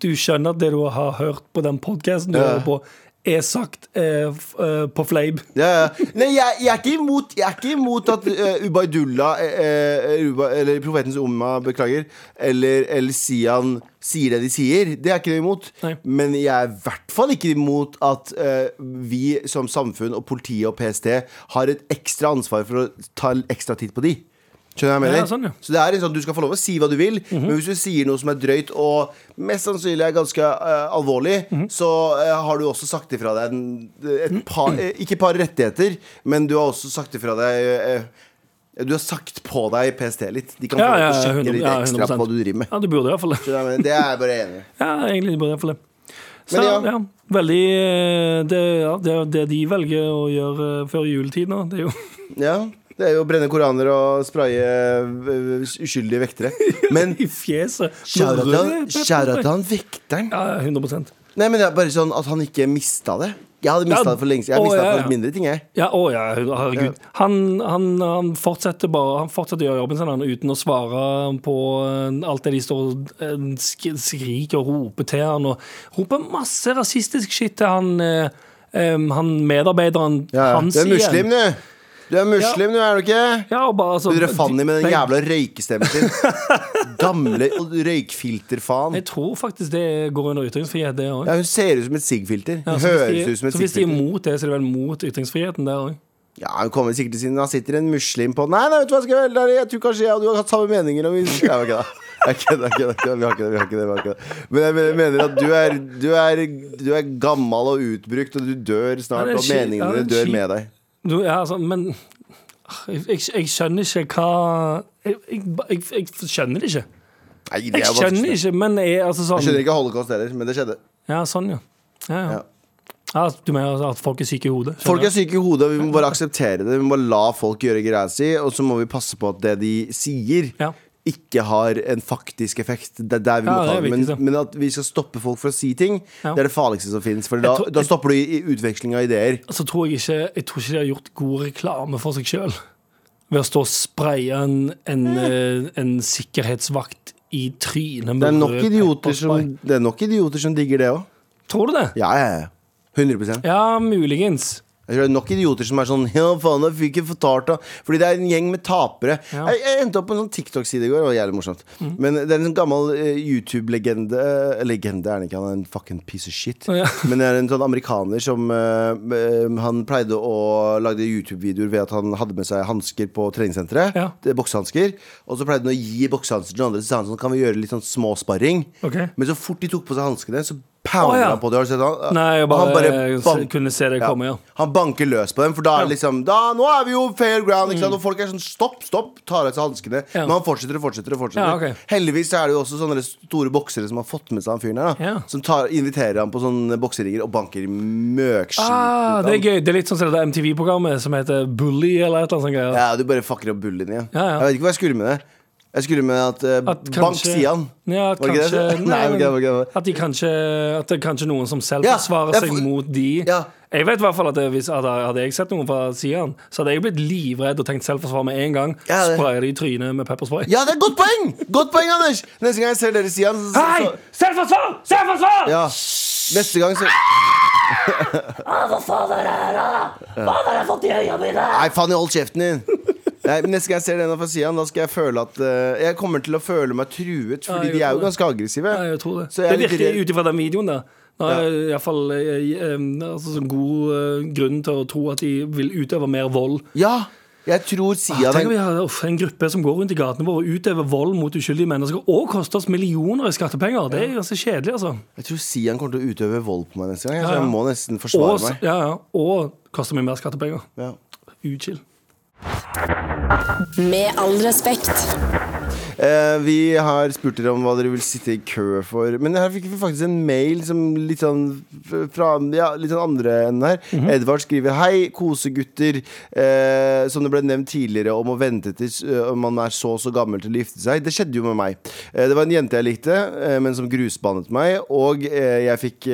[0.00, 2.46] Du skjønner at det du har hørt på den podkasten du Ja.
[2.54, 2.78] hører på,
[3.26, 5.40] er sagt eh, eh, på Fleib.
[5.58, 6.06] Ja, ja.
[6.14, 10.50] Nei, jeg, jeg, er ikke imot, jeg er ikke imot at uh, Ubaydullah, eh, Uba,
[10.54, 14.94] eller profetens umma, beklager, eller, eller Sian sier det de sier.
[15.00, 15.68] Det er ikke noe imot.
[15.82, 15.94] Nei.
[16.04, 20.70] Men jeg er i hvert fall ikke imot at eh, vi som samfunn og politiet
[20.70, 21.10] og PST
[21.56, 24.16] har et ekstra ansvar for å ta ekstra titt på de.
[24.76, 25.18] Skjønner du hva jeg mener?
[25.22, 25.50] Ja, sånn, ja.
[25.64, 27.48] Så det er en sånn, Du skal få lov å si hva du vil, men
[27.56, 29.14] hvis du sier noe som er drøyt og
[29.48, 31.38] mest sannsynlig er ganske uh, alvorlig,
[31.72, 31.88] så
[32.20, 33.64] uh, har du også sagt ifra deg en,
[34.28, 35.96] et par, eh, Ikke et par rettigheter,
[36.28, 38.06] men du har også sagt ifra deg
[38.84, 40.54] Du har sagt på deg PST litt.
[40.60, 42.12] De kan Ja, få ja, sjekke 100, litt ekstra 100%.
[42.12, 42.68] på hva du driver med.
[42.70, 43.76] Ja, du burde i hvert fall det.
[43.88, 44.64] Det er jeg bare enig i.
[44.84, 45.78] Ja, egentlig burde i hvert fall det.
[46.46, 46.74] Så, Men ja.
[46.92, 46.98] ja.
[47.34, 47.62] veldig
[48.52, 51.94] det, ja, det, det de velger å gjøre før juletid nå, det er jo
[52.38, 52.58] Ja,
[52.96, 56.52] det er jo å brenne koraner og spraye eh, uskyldige vektere.
[56.96, 57.92] Men i fjeset.
[58.08, 60.30] Til han vekteren.
[60.32, 63.34] Ja, ja, 100% Nei, men det er bare sånn at han ikke mista det.
[63.60, 64.56] Jeg hadde mista Ja, det for lenge siden.
[64.56, 65.02] Jeg mista ja, det ja.
[65.02, 65.60] for mindre ting, jeg.
[65.76, 66.96] Ja, å ja, herregud.
[67.18, 71.04] Han, han, han fortsetter bare Han fortsetter å gjøre jobben sin han, uten å svare
[71.44, 73.46] på eh, alt det de står og eh,
[74.00, 78.32] skriker og roper til han, og roper masse rasistisk shit til han,
[78.72, 80.96] han medarbeideren hans Du er igjen.
[80.96, 81.75] muslim, du.
[82.06, 83.20] Du er muslim, du, er du ikke?
[83.50, 86.06] Ja, og bare altså, er Fanny med den jævla røykestemmen sin.
[87.02, 87.48] Gamle
[87.88, 88.94] røykfilterfaen.
[89.00, 91.26] Jeg tror faktisk det går under ytringsfrihet, det òg.
[91.26, 92.62] Ja, hun ser ut som et sigg-filter.
[92.62, 94.12] Ja, høres ut som et så hvis de er sigg-filter.
[94.12, 95.96] mot det, så er det vel mot ytringsfriheten der òg.
[96.36, 98.92] Ja, hun kommer sikkert til sin Da sitter en muslim på Nei, nei, vet du
[98.92, 101.08] hva, skal jeg, jeg tror kanskje jeg og du har hatt samme meninger.
[101.08, 101.84] om vi, ja, ok, da.
[102.26, 103.16] Jeg kødder, jeg kødder.
[103.16, 103.50] Vi har ikke det.
[103.52, 104.46] Vi har ikke det, vi har ikke det.
[104.50, 106.42] Men jeg mener- at du er, du, er,
[106.84, 110.66] du er gammel og utbrukt, og du dør snart, og meningene dine dør med deg.
[111.06, 111.88] Du, ja, altså, men
[112.90, 116.84] jeg, jeg, jeg skjønner ikke hva jeg, jeg, jeg, jeg skjønner det ikke.
[117.46, 120.34] Nei, det Jeg er skjønner ikke, men jeg, altså Jeg sånn skjønner ikke holocaust heller,
[120.34, 120.76] men det skjedde.
[121.10, 121.58] Ja, sånn, ja.
[122.10, 122.40] Ja, ja.
[123.14, 123.28] Ja.
[123.46, 124.74] du mener at folk er syke i hodet?
[124.82, 126.72] Folk er syke i hodet, og vi må bare akseptere det.
[126.72, 129.38] Vi må bare la folk gjøre greia si, og så må vi passe på at
[129.44, 130.72] det de sier, Ja.
[131.06, 132.98] Ikke har en faktisk effekt.
[132.98, 133.90] Det er der vi må ta det.
[133.92, 136.34] Men, men at vi skal stoppe folk for å si ting, Ja.
[136.34, 138.96] det er det farligste som finnes For da, tror- da stopper du i, i utveksling
[138.98, 139.40] av ideer.
[139.50, 142.56] Så tror jeg ikke Jeg tror ikke de har gjort god reklame for seg sjøl.
[143.30, 145.70] Ved å stå og spraye en, en, mm.
[145.82, 151.02] en sikkerhetsvakt i trynet Det er som, det er nok idioter som digger det òg.
[151.50, 151.88] Tror du det?
[151.98, 152.46] Ja, ja, ja.
[152.96, 154.62] 100% Ja, muligens.
[154.86, 157.48] Jeg tror det er nok idioter som er sånn Ja, faen, jeg fikk ikke fortalt
[157.50, 157.56] det.
[157.86, 159.18] Fordi det er en gjeng med tapere.
[159.34, 159.42] Ja.
[159.42, 159.50] Mm.
[159.50, 161.02] Jeg, jeg endte opp på en sånn TikTok-side i går.
[161.02, 161.64] Det var jævlig morsomt.
[161.82, 165.58] Men det er en sånn gammel uh, YouTube-legende uh, Legende er han ikke, han er
[165.58, 166.68] en fucking piece of shit.
[166.70, 166.86] Ja.
[167.10, 168.94] Men det er en sånn amerikaner som uh,
[169.64, 170.36] Han pleide å
[170.82, 173.98] lage YouTube-videoer ved at han hadde med seg hansker på treningssenteret.
[173.98, 174.08] Ja.
[174.26, 174.94] Er Boksehansker.
[175.26, 176.84] Og så pleide han å gi boksehansker til andre.
[176.84, 178.66] Så sa han sånn Kan vi gjøre litt sånn småsparring?
[178.86, 179.10] Okay.
[179.16, 180.58] Men så fort de tok på seg hanskene, så
[180.90, 181.28] pounder ja.
[181.32, 181.58] han på det.
[181.58, 182.14] Har du sett han?
[182.16, 184.36] Nei, jeg bare, han jeg bank- kunne se det komme, ja.
[184.60, 187.02] han banker løs på dem, for da er det liksom da, Nå er vi jo
[187.18, 187.72] fair ground.
[187.74, 187.96] Ikke sant?
[187.98, 190.02] Og folk er sånn stopp, stopp, tar av seg hanskene.
[190.14, 191.16] Men han fortsetter og fortsetter.
[191.16, 191.84] og fortsetter Ja, ok.
[191.92, 194.82] Heldigvis er det jo også sånne store boksere som har fått med seg han fyren
[194.82, 194.94] her.
[194.98, 195.14] da.
[195.30, 199.60] Som tar, inviterer han på sånne bokseringer og banker møkskit Ah, det er gøy.
[199.64, 202.54] Det er litt sånn som det MTV-programmet som heter Bully, eller et eller annet sånt.
[202.56, 202.76] greier.
[202.76, 204.04] Ja, du bare fucker opp bullyen, ja.
[204.12, 205.18] Jeg vet ikke hva jeg skulle med det.
[205.74, 207.70] Jeg skulle med at, uh, At Bank kanskje- Sian.
[207.86, 208.80] Ja, at Var det ikke kanskje, det?
[208.86, 209.76] Nei, nei, ok, men ok, ok.
[209.76, 210.30] At, de kanskje,
[210.78, 213.24] at det er kanskje noen som selv Ja, forsvarer ja, seg mot de.
[213.26, 213.42] Ja.
[213.72, 216.32] Jeg vet i hvert fall at det, hvis, at Hadde jeg sett noen fra Sian,
[216.54, 218.74] så hadde jeg blitt livredd og tenkt selvforsvar med en gang.
[218.88, 220.46] Ja, Sprayer de i trynet med pepperspray.
[220.48, 221.34] Ja, det er godt poeng!
[221.52, 222.22] Godt poeng, Anders!
[222.40, 223.90] Neste gang jeg ser dere Sian så, Hei!
[224.16, 224.78] Selvforsvar!
[224.86, 225.50] Selvforsvar!
[225.52, 225.64] ja.
[226.36, 226.88] Neste gang så
[228.46, 230.22] Hva faen er det her, da?
[230.24, 231.44] Hva har jeg fått i øynene mine?
[231.58, 232.95] Nei, faen, hold kjeften din!
[233.26, 235.80] Nei, men Neste gang jeg ser den fra sida, da skal jeg føle at uh,
[235.82, 238.76] Jeg kommer til å føle meg truet, fordi ja, de er jo ganske aggressive.
[238.76, 239.26] Ja, jeg tror det.
[239.34, 240.80] Så jeg det er virker ut ifra den videoen da.
[241.16, 242.72] Da er det i hvert fall eh,
[243.06, 246.60] altså, sånn god uh, grunn til å tro at de vil utøve mer vold.
[246.76, 247.06] Ja,
[247.46, 250.26] jeg tror Sian Tenk om vi har uff, en gruppe som går rundt i gatene
[250.26, 253.86] våre og utøver vold mot uskyldige mennesker og koster oss millioner i skattepenger.
[253.92, 254.96] Det er ganske kjedelig, altså.
[255.20, 257.20] Jeg tror Sian kommer til å utøve vold på meg neste gang.
[257.20, 257.40] Ja, Så ja.
[257.44, 258.66] jeg må nesten Og, forsvare meg.
[258.66, 260.66] ja, ja, og koster meg mer skattepenger.
[260.82, 260.92] Ja.
[261.46, 261.78] Uchill.
[263.76, 265.16] Med all respekt.
[265.96, 269.16] Eh, vi har spurt dere om hva dere vil sitte i kø for.
[269.22, 271.46] Men her fikk vi faktisk en mail som litt sånn
[272.12, 273.80] fra ja, litt sånn andre enden her.
[273.96, 274.10] Mhm.
[274.12, 276.02] Edvard skriver Hei, kosegutter.
[276.36, 280.02] Eh, som det ble nevnt tidligere om å vente til eh, man er så og
[280.02, 281.04] så gammel til å gifte seg.
[281.04, 281.92] Det skjedde jo med meg.
[282.12, 284.82] Eh, det var en jente jeg likte, eh, men som grusbanet meg.
[284.92, 286.10] Og eh, jeg fikk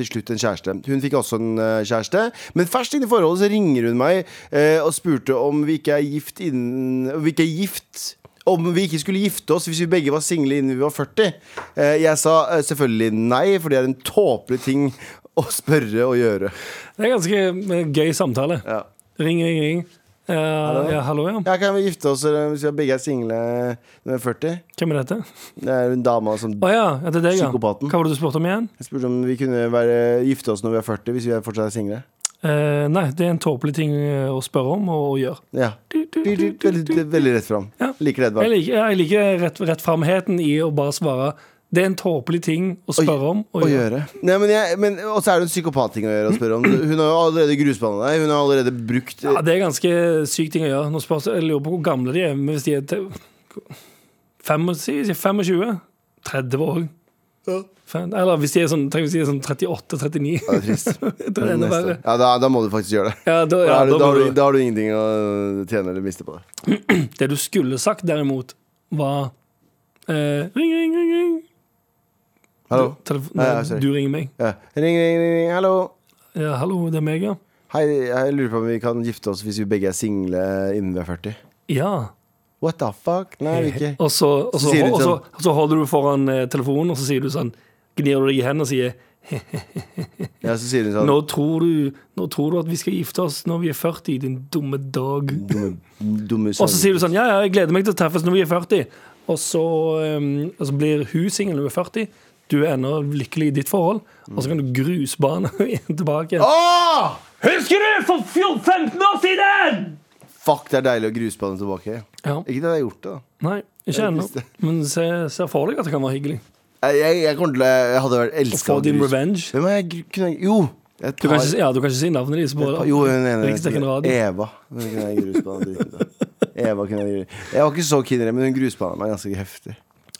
[0.00, 0.76] til slutt en kjæreste.
[0.86, 2.30] Hun fikk også en kjæreste.
[2.56, 5.98] Men først inn i forholdet så ringer hun meg eh, og spurte om vi ikke
[5.98, 8.06] er gift innen Vi ikke er gift
[8.46, 11.36] om vi ikke skulle gifte oss hvis vi begge var single innen vi var 40.
[11.74, 14.88] Eh, jeg sa eh, selvfølgelig nei, for det er en tåpelig ting
[15.36, 16.52] å spørre og gjøre.
[16.96, 18.60] Det er ganske eh, gøy samtale.
[18.62, 18.84] Ja.
[19.22, 19.86] Ring, ring, ring.
[20.26, 21.38] Ja, ja, hallo, ja.
[21.38, 24.56] Ja, kan vi gifte oss hvis vi begge er single når vi er 40?
[24.80, 25.18] Hvem er dette?
[25.62, 27.38] Det er en dame som oh, ja, ja, det er deg.
[27.38, 27.92] Psykopaten.
[27.92, 28.66] Hva var det du spurte om igjen?
[28.80, 31.70] Jeg spurte om vi kunne være, gifte oss når vi er 40, hvis vi fortsatt
[31.70, 32.00] er single.
[32.44, 35.40] Eh, nei, det er en tåpelig ting eh, å spørre om og, gjøre.
[35.56, 35.70] Ja.
[35.90, 36.02] Du.
[36.22, 37.70] Veldig, veldig rett fram.
[37.80, 37.92] Ja.
[38.00, 41.30] Liker det, Jeg liker, jeg liker rett, rettframheten i å bare svare.
[41.72, 44.02] Det er en tåpelig ting å spørre om og Å gjøre.
[44.22, 46.68] Nei, men jeg, men, og så er det en psykopatting å gjøre å spørre om.
[46.68, 48.20] Hun har jo allerede grusbanet deg.
[48.22, 49.90] Hun har allerede brukt Ja, det er ganske
[50.30, 50.92] syk ting å gjøre.
[50.94, 52.36] Nå spørs, jeg lurer på hvor gamle de er.
[52.38, 53.08] Men hvis de er til
[54.46, 55.80] fem- si- si 25?
[56.30, 56.86] 30 år?
[57.86, 60.40] Fem- Eller hvis de er sånn, tenk hvis de er sånn 38-39.
[60.42, 60.88] Det er trist.
[61.36, 61.96] Det er verre.
[62.02, 63.18] Ja, da, da må du faktisk gjøre det.
[63.28, 64.90] Ja, da, Da, ja, har du, da da, har du, du, da har du ingenting
[64.96, 65.02] å
[65.70, 66.78] tjene eller miste på det.
[67.20, 68.56] det du skulle sagt, derimot,
[68.90, 69.28] var
[70.10, 71.36] eh, Ring, ring, ring, ring.
[72.72, 72.96] Hallo?
[73.06, 74.30] Telefon, Nei, ja, du ringer meg.
[74.42, 74.52] Ja.
[74.74, 75.50] Ring, ring, ring, ring.
[75.54, 75.74] Hallo.
[76.34, 77.36] Ja, hallo, det er meg, ja.
[77.76, 80.42] Hei, jeg lurer på om vi kan gifte oss hvis vi begge er single
[80.74, 81.38] innen vi er 40.
[81.74, 81.92] Ja.
[82.64, 83.36] What the fuck?
[83.44, 83.90] Nei, ikke.
[84.00, 86.94] Og så, og så, Så og så, sånn- og så holder du foran eh, telefonen,
[86.94, 87.52] og så sier du sånn
[87.96, 88.94] Gnir du deg i hendene og sier
[90.44, 93.42] Ja, så sier sånn nå tror, du, nå tror du at vi skal gifte oss
[93.48, 95.32] når vi er 40, din dumme dag.
[95.50, 95.74] Dumme,
[96.30, 98.38] dumme Og så sier du sånn Ja, ja, jeg gleder meg til å treffes når
[98.38, 98.86] vi er 40.
[99.26, 99.64] Og så,
[100.16, 102.08] um, og så blir hun singel når hun er 40.
[102.52, 104.04] Du er ennå lykkelig i ditt forhold.
[104.30, 106.38] Og så kan du grusbane barna tilbake.
[106.38, 107.16] Åh!
[107.42, 109.80] Husker du for 15 år siden?!
[110.46, 112.00] Fuck, det er deilig å grusbane tilbake.
[112.22, 112.36] Ja.
[112.46, 113.48] Ikke at jeg har gjort det, da.
[113.48, 113.56] Nei,
[113.90, 114.26] ikke ennå.
[114.62, 116.36] Men se, se for deg at det kan være hyggelig.
[116.86, 119.46] Jeg, jeg, jeg kommer til å Jeg hadde vært elska få din revenge.
[119.56, 120.58] Hvem er jeg kunne jeg, Jo!
[120.96, 122.54] Jeg Du kan, ikke, ja, du kan ikke si navnet ditt.
[122.56, 123.50] på- Jo, hun ene.
[124.08, 124.46] Eva.
[124.72, 126.28] Hun kunne jeg grusbane dritten ut.
[126.56, 129.34] Eva kunne jeg Jeg var ikke så keen i det, men hun grusbana meg ganske
[129.36, 129.74] heftig.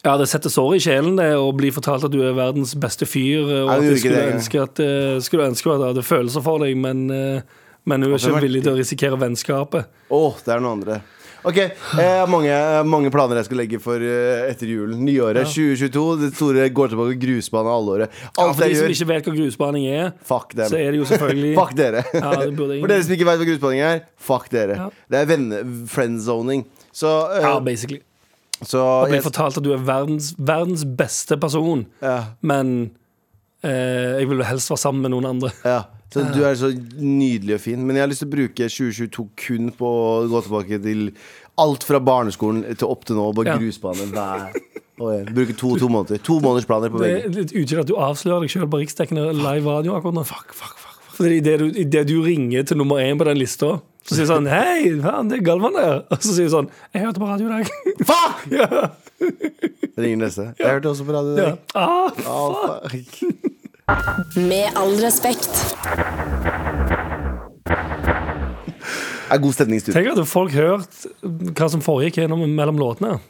[0.05, 3.07] Ja, det setter sår i sjelen det å bli fortalt at du er verdens beste
[3.09, 3.41] fyr.
[3.47, 6.45] Og Nei, at du ikke skulle ønske at, eh, skulle ønske at jeg hadde følelser
[6.45, 7.41] for deg, men, eh,
[7.87, 9.87] men hun er ikke villig til å risikere vennskapet.
[10.13, 10.97] Å, det er noe andre.
[11.47, 11.61] Ok,
[11.95, 12.51] har mange,
[12.91, 14.99] mange planer jeg skal legge for eh, etter julen.
[15.07, 16.03] Nyåret 2022.
[16.25, 18.11] Det store går tilbake grusbane allåret.
[18.25, 20.67] Ja, Alt for de som ikke vet hva grusbaning er, Fuck dem.
[20.73, 22.03] så er det jo selvfølgelig Fuck dere.
[22.17, 24.81] Ja, For dere som ikke vet hva grusbaning er, fuck dere.
[24.81, 24.89] Ja.
[25.15, 25.63] Det er venne,
[25.95, 26.67] friendzoning.
[26.91, 28.03] Så, eh, Ja, basically.
[28.67, 32.91] så og blir jeg- fortalt at du er verdens, verdens beste person, ja, men
[33.63, 35.53] eh, jeg vil helst være sammen med noen andre.
[35.63, 35.85] ja.
[36.13, 37.83] Så du er så nydelig og fin.
[37.87, 41.09] Men jeg har lyst til å bruke 2022 kun på å gå tilbake til
[41.61, 43.33] alt fra barneskolen til opp til nå.
[43.37, 43.59] Bare Ja.
[43.59, 44.53] grusbane hver
[44.97, 46.23] Bruke to, to måneder.
[46.25, 49.93] To måneders planer på Det utgjør at du avslører deg sjøl på riksdekkende live radio
[49.99, 50.25] akkurat nå.
[50.25, 51.03] Fuck, fuck, fuck.
[51.19, 54.29] Fordi idet du, i det du ringer til nummer én på den lista, så sier
[54.31, 56.05] sånn Hei, faen, det er Galvan der.
[56.13, 57.69] Og så sier sånn Jeg hørte på radio i dag.
[58.09, 58.47] Fuck!
[58.57, 58.89] ja.
[59.97, 60.49] Ringer neste.
[60.61, 61.53] Jeg hørte også på radio i ja.
[61.75, 62.27] Ah, fuck.
[62.33, 63.53] Ah, fuck.
[63.87, 65.77] Med all respekt.
[69.27, 69.95] Det er god stemning i studio.
[69.95, 73.21] tenk at folk hørt hva som foregikk mellom låtene.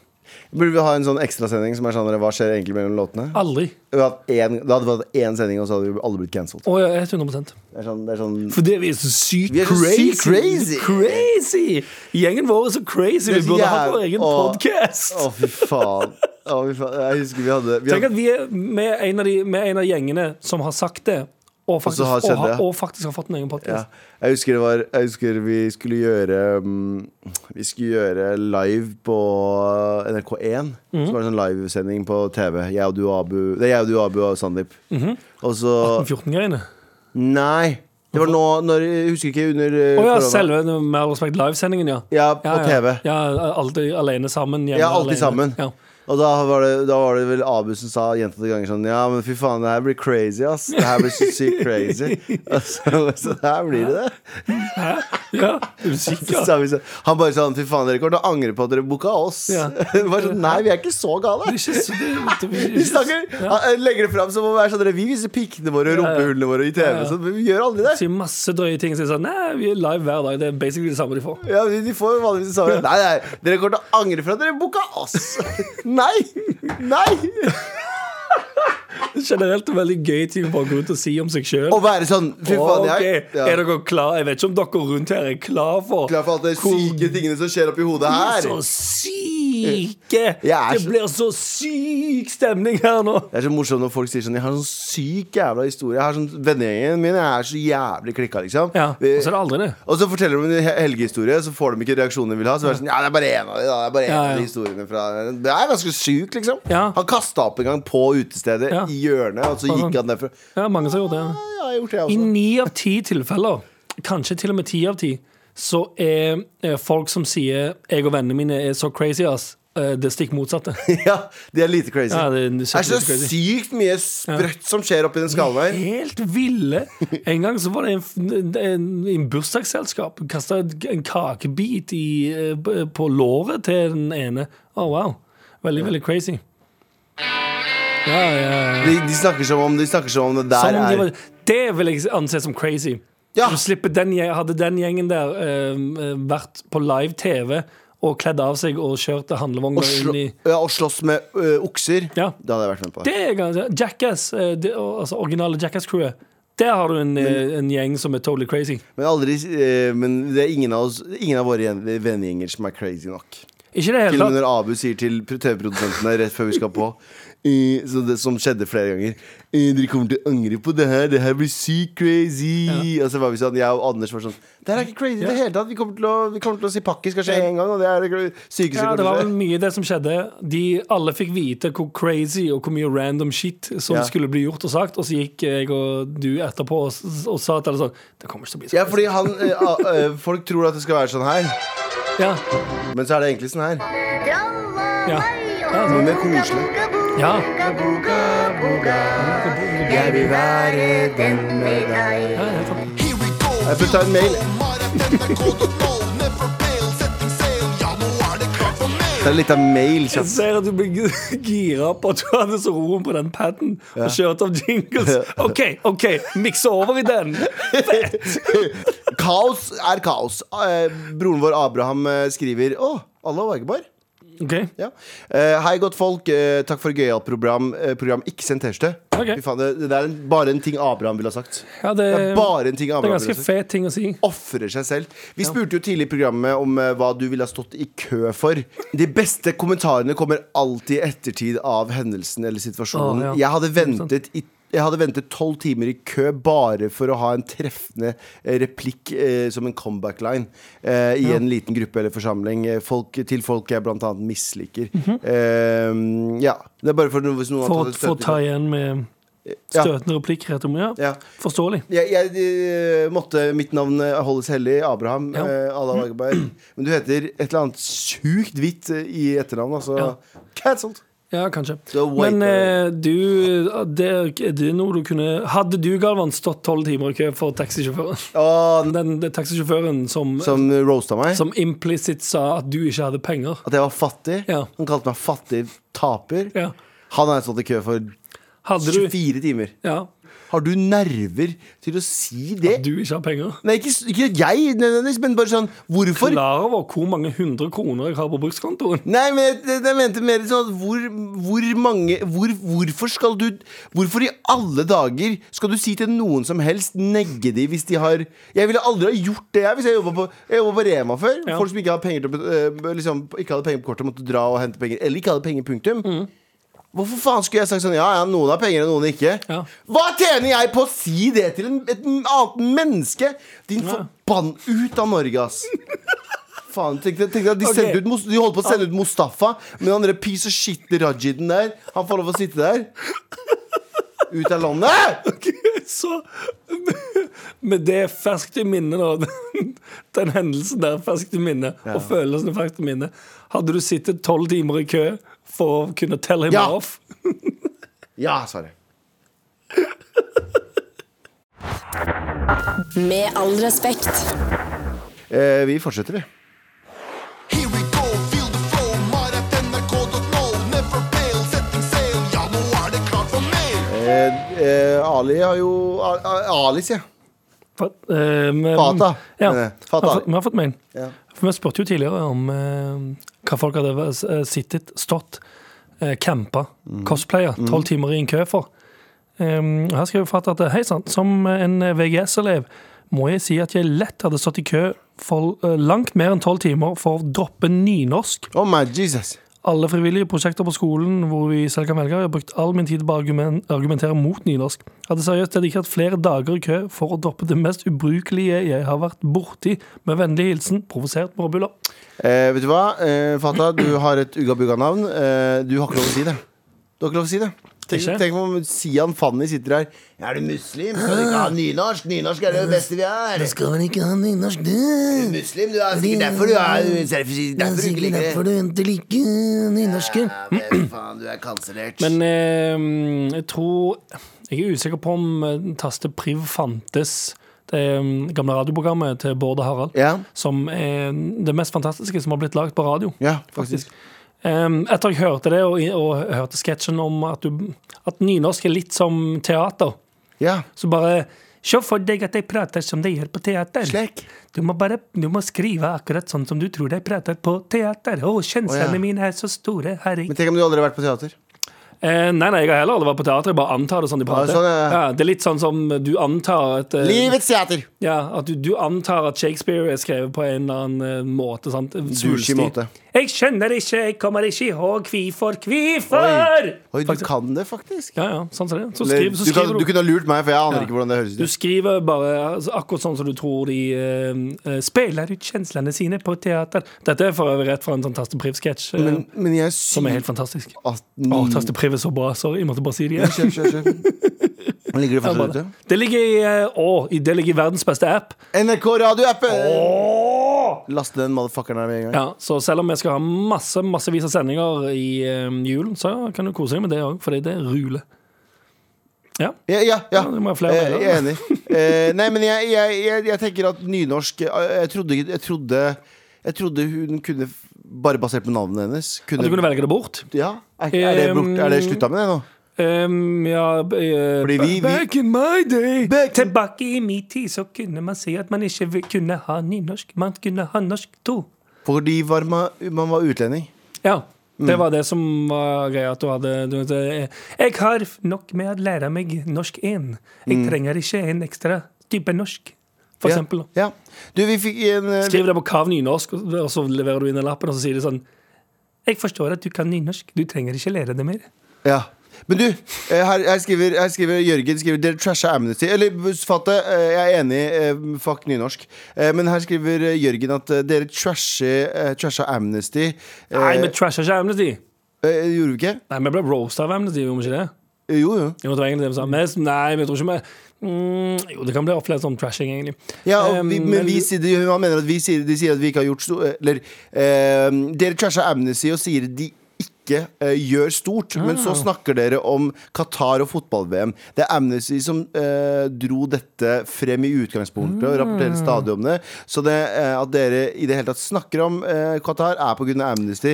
[0.51, 3.25] Burde vi ha en sånn ekstrasending som er sånn Hva skjer egentlig mellom låtene?
[3.35, 3.65] Aldri.
[3.91, 6.31] Vi hadde hatt en, da hadde hatt én sending, og så hadde vi alle blitt
[6.31, 6.63] cancelled.
[6.67, 9.53] Oh, ja, 100 Det er sånn, det er sånn For det vi er så sykt
[9.55, 10.07] Vi er så crazy.
[10.07, 10.79] sykt crazy.
[10.85, 11.67] crazy.
[12.15, 13.33] Gjengen vår er så crazy.
[13.33, 15.13] Vi Vi burde hatt ha vår egen podkast.
[15.13, 15.15] podcast.
[15.19, 16.15] Å, fy faen.
[16.47, 16.99] Å, fy faen.
[17.03, 19.71] Jeg husker vi hadde, vi Tenk hadde at vi er med en av, de, med
[19.73, 21.21] en av gjengene som har sagt det,
[21.67, 22.59] og faktisk, har og har, det.
[22.63, 23.81] og faktisk har fått en egen ja.
[24.21, 27.09] Jeg husker det var Jeg husker vi skulle gjøre um,
[27.51, 29.17] Vi skulle gjøre live på
[30.07, 30.69] NRK1.
[30.95, 31.01] Mm.
[31.01, 32.61] Så var det en sånn livesending på TV.
[32.71, 34.71] Jeg og du Abu Det er jeg og du, Abu og Sandeep.
[34.95, 35.17] Mhm.
[35.43, 35.75] Og så
[36.07, 36.61] 14-greiene.
[37.19, 37.77] Nei.
[38.13, 41.91] Det var nå når Jeg husker ikke under oh, ja, selve med all respekt livesendingen,
[41.91, 41.99] ja.
[42.15, 42.71] Ja, på ja, ja.
[42.71, 42.95] TV.
[43.03, 43.17] Ja,
[43.59, 44.63] alltid alene sammen.
[44.69, 45.25] hjemme Ja, alltid alene.
[45.25, 45.53] sammen.
[45.59, 45.69] Ja.
[46.07, 49.01] Og da var, det, da var det vel Abu som sa gjentatte ganger sånn Ja,
[49.11, 50.69] men fy faen, det her blir crazy, ass.
[50.71, 52.15] Det her blir så sykt crazy.
[52.67, 54.55] Så, så her blir det det.
[54.77, 54.93] Hæ?
[55.35, 55.49] ja,
[55.83, 56.45] er Så sikker?
[56.47, 59.11] så, han bare sånn Fy faen, dere kommer til å angre på at dere booka
[59.11, 59.41] oss.
[59.51, 59.67] Ja.
[60.11, 61.51] Bare sånn, Nei, vi er ikke så gale.
[61.51, 63.57] Vi snakker, ja.
[63.79, 66.73] legger det fram som å være sånn Vi viser pikkene våre og rumpehullene våre i
[66.75, 67.03] TV.
[67.09, 67.95] Så vi gjør aldri det.
[67.99, 68.95] sier masse drøye ting.
[68.97, 70.39] Sier sånn Nei, vi er live hver dag.
[70.41, 71.43] Det er basically det samme de får.
[71.51, 72.79] Ja, de får vanligvis det samme.
[72.85, 75.17] Nei, nei, dere kommer til å angre for at dere booka oss.
[75.97, 76.21] Nei!
[76.77, 77.31] Nei!
[79.17, 81.69] Generelt en veldig gøy ting å gå rundt og si om seg sjøl.
[81.75, 83.45] Å være sånn Fy faen, jeg Ja.
[83.47, 84.15] Er dere klar?
[84.19, 87.09] Jeg vet ikke om dere rundt her er klar for Klar for alt de syke
[87.13, 88.41] tingene som skjer oppi hodet her.
[88.47, 90.23] Så syke!
[90.41, 93.17] Det blir så syk stemning her nå!
[93.31, 95.97] Det er så morsomt når folk sier sånn Jeg har sånn syk jævla historie.
[95.97, 98.71] Jeg har sånn Vennegjengen min er så jævlig klikka, liksom.
[98.77, 99.69] Ja, Og så er det aldri det.
[99.87, 102.55] Og så forteller de en helgehistorie, så får de ikke reaksjonen de vil ha.
[102.61, 103.77] Så er det sånn, ja, det er bare en av de, da.
[103.77, 105.05] Det er bare en Ja, av de historiene fra
[105.47, 106.61] Det er ganske syk, liksom.
[106.71, 106.83] Ja.
[106.97, 108.85] Han kasta opp en gang på utestedet Ja.
[108.87, 110.29] i hjørnet, og så gikk han derfra.
[110.55, 111.23] Ja, mange som har gjort det.
[111.25, 112.31] Ja, jeg har gjort det, I også.
[112.33, 113.61] ni av ti tilfeller,
[114.05, 115.15] kanskje til og med ti av ti,
[115.57, 119.95] så er eh, folk som sier 'jeg og vennene mine er så crazy', ass, eh,
[119.97, 120.75] det stikk motsatte.
[121.05, 121.17] Ja,
[121.55, 122.13] de er lite crazy.
[122.13, 123.25] Ja, det er det er så crazy.
[123.31, 125.73] sykt mye sprøtt som skjer oppi den skallen her.
[125.73, 126.85] Helt ville.
[127.25, 130.21] En gang så var det en, en, en bursdagsselskap.
[130.29, 134.47] Kasta en kakebit i, eh, på låret til den ene.
[134.77, 135.15] Å, wow.
[135.63, 136.37] Veldig, veldig crazy.
[138.05, 138.85] Ja, ja, ja.
[138.85, 141.63] De, de, snakker som om, de snakker som om det der om de er det
[141.77, 142.97] vil jeg anse som crazy.
[143.37, 143.47] Ja.
[143.93, 145.83] Den, hadde den gjengen der eh,
[146.27, 147.61] vært på live TV
[148.05, 151.55] og kledd av seg og kjørt å handlevogna inn i ja, Og slåss med uh,
[151.65, 152.11] okser.
[152.13, 152.29] Ja.
[152.37, 153.05] Det hadde jeg vært med på.
[153.07, 156.25] Det er ganske Jackass, uh, det, altså originale Jackass-crewet.
[156.61, 158.79] Der har du en, men, en gjeng som er totally crazy.
[158.97, 159.35] Men, aldri,
[159.93, 163.41] men det er ingen av, oss, ingen av våre gjen- vennegjenger som er crazy nok.
[163.77, 166.71] Ikke det Til hele og med når Abu sier til TV-produsentene rett før vi skal
[166.73, 166.87] på
[167.47, 170.87] eh, så det, Som skjedde flere ganger eh, Dere kommer til å angre på det
[170.91, 174.25] her Det her blir sykt crazy Og så var vi sånn, jeg og Anders var
[174.27, 174.35] sånn
[174.67, 176.59] Det her er ikke crazy i det hele tatt Vi kommer til å, vi kommer
[176.61, 179.05] til å si pakke skal skje en gang Og det er det sykeste Ja, det
[179.07, 180.17] var vel mye det som skjedde.
[180.43, 184.03] De alle fikk vite hvor crazy og hvor mye random shit som Ja.
[184.07, 186.93] skulle bli gjort og sagt, og så gikk jeg og du etterpå og,
[187.31, 188.77] og sa til alle sånn Det kommer ikke til å bli sånn.
[188.81, 191.47] Ja, fordi han eh, eh, Folk tror at det skal være sånn her
[192.21, 192.33] Ja.
[192.97, 193.81] Men så er det egentlig sånn her
[194.27, 194.41] Ja.
[195.07, 195.21] Ja,
[195.87, 196.05] Noe sånn.
[196.07, 196.86] mer koselig
[197.19, 197.33] ja.
[199.91, 202.45] Jeg vil være den med deg ja.
[203.67, 204.33] Jeg får ta en mail
[209.17, 210.29] Det er litt av mail Jeg kjapt.
[210.31, 211.09] ser at du blir
[211.43, 215.11] gira på at du hadde så roen på den paden og kjørte av jingles.
[215.43, 216.05] OK, OK,
[216.39, 217.33] mikse over i den.
[217.73, 218.15] Fett!
[219.23, 220.87] Kaos er kaos Eh,
[221.19, 223.83] Broren vår Abraham eh, skriver Åh, Allah Akbar
[224.43, 224.89] Ok, Ja.
[225.29, 226.29] Eh, hei, godt folk.
[226.29, 227.73] Eh, takk for gøyalt program.
[227.75, 228.95] Eh, program ikke sendt T-skjorte.
[229.17, 229.39] Okay.
[229.41, 231.63] Det, det er en, bare en ting Abraham ville ha sagt.
[231.81, 234.11] ja, det, Det er bare en ting Abraham det er ganske fet ting å si.
[234.25, 235.23] Ofrer seg selv.
[235.37, 238.29] Vi spurte jo tidlig i programmet om eh, hva du ville ha stått i kø
[238.37, 238.61] for.
[238.93, 243.31] De beste kommentarene kommer alltid i ettertid av hendelsen eller situasjonen.
[243.31, 243.39] Ah.
[243.39, 244.43] Jeg hadde ventet i
[244.73, 249.13] jeg hadde ventet tolv timer i kø bare for å ha en treffende eh, replikk
[249.15, 250.47] eh, som en comeback line
[250.83, 254.89] eh, i en liten gruppe eller forsamling eh, folk, til folk jeg blant annet misliker.
[255.23, 255.93] eh,
[256.43, 256.57] ja.
[256.81, 259.05] Det er bare for hvis noen For, for å ta igjen med
[259.71, 259.83] Ja.
[260.03, 260.89] replikk rett og ja.
[260.99, 261.13] Ja.
[261.39, 261.85] Forståelig.
[261.87, 264.81] Jeg, jeg eh, måtte Mitt navn eh, holdes hellig.
[264.83, 265.29] Abraham.
[265.33, 265.45] Ja.
[265.47, 265.71] eh,
[266.75, 269.77] Men du heter et eller annet sjukt hvitt eh, i etternavn.
[269.79, 270.09] Altså Ja.
[270.59, 270.99] cancelled.
[271.29, 271.75] Ja, kanskje.
[272.15, 274.11] Men eh, du det,
[274.55, 278.21] det du kunne Hadde du, Galvan, stått tolv timer i kø for taxisjåføren?
[278.39, 281.35] Oh, Den, den taxisjåføren som, som, som roasta meg.
[281.59, 283.59] implisitt sa at du ikke hadde penger.
[283.67, 284.39] At jeg var fattig.
[284.47, 284.61] Ja.
[284.79, 285.65] Han kalte meg fattig
[285.97, 286.47] taper.
[286.55, 286.71] Ja.
[287.17, 288.07] Han har jeg stått i kø for
[288.67, 289.69] Hadde du 24 timer.
[289.85, 290.01] Ja,
[290.51, 292.77] Har du nerver til å si det?
[292.79, 293.57] At du ikke har penger?
[293.67, 296.31] Nei, ikke, ikke jeg nødvendigvis, men bare sånn Hvorfor?
[296.33, 299.03] Klar over hvor mange hundre kroner jeg har på brukskontoen?
[299.07, 301.03] Nei, men jeg, jeg, mente mer sånn at hvor,
[301.49, 303.49] hvor mange hvor, Hvorfor skal du
[303.95, 307.99] Hvorfor i alle dager skal du si til noen som helst negge de hvis de
[307.99, 308.23] har
[308.55, 311.39] Jeg ville aldri ha gjort det jeg, hvis jeg jobba på, på Rema før.
[311.47, 311.57] Ja.
[311.57, 314.47] Folk som ikke hadde penger til øh, liksom, Ikke hadde penger på kortet, måtte dra
[314.53, 315.01] og hente penger.
[315.01, 316.03] Eller ikke hadde penger, punktum.
[316.05, 316.27] Mm.
[316.97, 319.37] Hvorfor faen skulle jeg sagt sånn Ja, ja, noen har penger, og noen ikke.
[319.45, 319.61] Ja.
[319.89, 323.33] Hva tjener jeg på å si det til en, et annet menneske?
[323.69, 323.99] Din Ja.
[323.99, 325.61] forbann Ut av Norge, ass.
[326.77, 327.93] Faen, tenk tenk, tenk de, okay.
[327.95, 331.49] ut, de holdt på å sende ut Mustafa, men han der piece of shit Rajiden
[331.49, 332.83] der, han får lov å sitte der.
[334.27, 335.29] Ut av landet!
[335.87, 336.19] Så
[337.67, 339.63] med det ferskt i minnet, da,
[340.19, 343.15] den hendelsen der ferskt i minne, og følelsene ferskt i minnet,
[343.53, 345.03] hadde du sittet tolv timer i kø
[345.57, 346.67] for å kunne tell him Ja.
[346.79, 346.97] off?
[348.17, 348.73] Ja, svaret.
[352.95, 354.09] Med all respekt.
[355.29, 356.23] Eh, vi fortsetter, vi.
[362.33, 364.07] Ja, det.
[364.09, 367.05] Eh, eh, Ali har jo Ali, sier jeg.
[367.81, 369.51] Eh, Fata, Ja,
[369.89, 370.21] Fata.
[370.25, 370.73] vi har fått mail.
[370.95, 371.09] Ja.
[371.35, 375.39] For vi spurte jo tidligere om eh, hva folk hadde eh, sittet, stått,
[376.01, 377.03] eh, campa, Mm.
[377.05, 378.69] cosplaya, tolv timer i en kø for.
[379.39, 382.63] Um, her skriver Fata at hei sann, som en VGS-elev
[383.13, 386.59] må jeg si at jeg lett hadde stått i kø for langt mer enn tolv
[386.63, 389.37] timer for å droppe nynorsk Oh my Jesus.
[389.67, 392.21] Alle frivillige prosjekter på skolen hvor vi selv kan velge.
[392.23, 394.85] Har brukt all min tid på å argumentere mot nynorsk.
[395.09, 399.01] Hadde seriøst dedikert flere dager i kø for å droppe det mest ubrukelige jeg har
[399.03, 399.77] vært borti.
[400.07, 401.73] Med vennlig hilsen provosert Bråbuller.
[402.23, 405.03] Eh, vet du hva, eh, Fata, du har et ugga-bugga-navn.
[405.05, 406.37] Eh, du har ikke lov å si det.
[406.97, 407.51] Du har ikke lov å si det.
[407.87, 409.85] Tenk, tenk om Sian Fanny sitter her.
[410.19, 410.95] Er du muslim?
[410.97, 412.05] Skal du ikke ha nynorsk?
[412.11, 413.43] Nynorsk er det beste vi har.
[413.47, 415.31] Skal vel ikke ha nynorsk, Du er du?
[415.37, 418.55] muslim, du er sikkert derfor du er Derfor er du ikke liker derfor det.
[418.77, 420.29] du ikke liker nynorsken.
[420.51, 422.01] Ja, men faen, du er kansellert.
[422.03, 423.97] Men eh, jeg tror
[424.51, 427.35] Jeg er usikker på om eh, taste priv fantes.
[427.71, 429.95] Det eh, gamle radioprogrammet til Bård og Harald.
[429.99, 433.13] Ja, Som er det mest fantastiske som har blitt lagd på radio.
[433.19, 433.87] ja, faktisk.
[433.91, 434.13] Um,
[434.43, 437.73] etter jeg hørte det, og, og hørte sketsjen om at, du,
[438.07, 439.97] at nynorsk er litt som teater,
[440.43, 441.25] Ja, så bare
[441.67, 443.83] Se for deg at de prater som de gjør på teater.
[443.89, 444.23] slik.
[444.55, 448.23] Du må bare du må skrive akkurat sånn som du tror de prater på teater.
[448.23, 449.01] Å, kjenslene oh, ja.
[449.03, 450.31] mine er så store, herregud.
[450.31, 451.35] Men tenk om du aldri har vært på teater.
[451.97, 453.51] Eh, nei, nei, jeg har heller aldri vært på teater.
[453.51, 454.53] Jeg bare antar det sånn de prater.
[454.53, 454.87] sånn, ja.
[454.93, 457.83] ja, det er litt sånn som du antar at eh, Livets teater!
[458.05, 461.73] Ja, at du, du antar at Shakespeare er skrevet på en eller annen eh, måte.
[461.73, 461.97] Sant?
[461.97, 462.85] Douchey måte.
[463.17, 465.55] Jeg skjønner ikke, jeg kommer ikke ihåg hvorfor.
[465.63, 466.67] Hvorfor?
[466.93, 468.11] Oi, du kan det faktisk.
[468.17, 468.89] Ja, ja, sånn som det.
[468.99, 470.83] Så skriver, så du, kan, du kunne ha lurt meg, for jeg aner Ja.
[470.85, 474.43] ikke hvordan det høres Du skriver bare altså, akkurat sånn som du tror de uh,
[474.69, 476.85] eh, spiller ut kjenslene sine på teater.
[477.09, 480.29] Dette er for øvrig rett fra en sånn Taste Priv-sketsj, uh, men som er helt
[480.29, 480.77] fantastisk.
[480.85, 482.35] at Å, Taste Priv er så bra.
[482.37, 483.33] Sorry, jeg måtte bare si det igjen.
[483.37, 484.45] Kjør, kjør, kjør.
[484.97, 485.65] Ligger det Ja, det.
[485.87, 488.33] Det ligger i, eh, å, det ligger i verdens beste app.
[488.55, 489.51] NRK radioappen!
[490.93, 492.13] Laste den motherfuckeren her med en gang.
[492.15, 496.31] Ja, så selv om jeg skal ha masse massevis av sendinger i eh, julen, så
[496.35, 498.01] kan du kose deg med det òg, fordi det er rule.
[499.39, 499.51] Ja.
[499.69, 500.23] Ja, ja, ja.
[500.25, 501.35] Ja, flere Eh, jeg er enig.
[501.69, 505.81] Eh, nei, men jeg, jeg, jeg, jeg tenker at nynorsk eh, Jeg trodde, jeg trodde,
[506.57, 507.45] trodde hun kunne
[507.87, 510.23] Bare basert på navnet hennes At du kunne velge det bort.
[510.35, 512.39] Ja, er, er, det bort, er det slutta med det nå?
[512.77, 517.63] Um, ja, eh, vi- vi- Back in my day Back- Tilbake i min tid så
[517.73, 520.11] kunne man si at man ikke kunne ha nynorsk.
[520.15, 521.43] Man kunne ha norsk to.
[521.87, 523.69] Fordi var man, man var utlending.
[524.03, 524.21] Ja.
[524.57, 524.79] Det Mm.
[524.79, 526.11] var det som var greia.
[526.15, 527.27] At du hadde du, eh,
[527.59, 530.17] Jeg har nok med å lære meg norsk én.
[530.47, 532.73] Jeg trenger ikke en ekstra type norsk,
[533.19, 533.31] for Mm.
[533.31, 533.35] ja.
[533.35, 533.65] eksempel.
[533.75, 533.91] Ja.
[534.33, 537.37] Du, vi fikk en eh, Skriv det på Kav nynorsk, og så leverer du inn
[537.37, 538.21] en lappen, og så sier de sånn
[539.07, 540.25] Jeg forstår at du kan nynorsk.
[540.35, 541.39] Du trenger ikke lære det mer.
[541.85, 542.01] Ja.
[542.47, 545.85] Men du, eh, her, her, skriver, her skriver Jørgen skriver, Dere trasha Amnesty.
[545.89, 546.11] Eller
[546.45, 548.85] fatte, eh, jeg er enig, eh, fuck nynorsk.
[549.35, 553.11] Men her skriver Jørgen at dere trasher, trasha Amnesty.
[553.51, 554.69] Nei, vi trasha ikke Amnesty.
[555.23, 555.97] Gjorde vi ikke?
[556.13, 557.67] Nei, vi ble roasta av Amnesty, gjorde vi ikke det?
[558.07, 558.51] Jo, jo.
[558.63, 559.25] Jo, det var egentlig det vi sa.
[559.27, 562.71] Men, nei, men jeg tror ikke vi mm, Jo, det kan bli opplevd som trashing,
[562.71, 562.95] egentlig.
[563.27, 566.07] Ja, vi, men vi, de, han mener at vi de sier at vi ikke har
[566.07, 566.79] gjort så Eller
[567.11, 567.67] eh,
[567.99, 569.51] Dere trasha Amnesty og sier de
[570.07, 574.13] ikke uh, gjør stort, men så snakker dere om Qatar og fotball-VM.
[574.37, 579.19] Det er Amnesty som uh, dro dette frem i utgangspunktet og rapporterer stadig om det.
[579.45, 581.81] Så det uh, at dere i det hele tatt snakker om
[582.23, 582.95] Qatar, er pga.
[583.07, 583.53] Amnesty.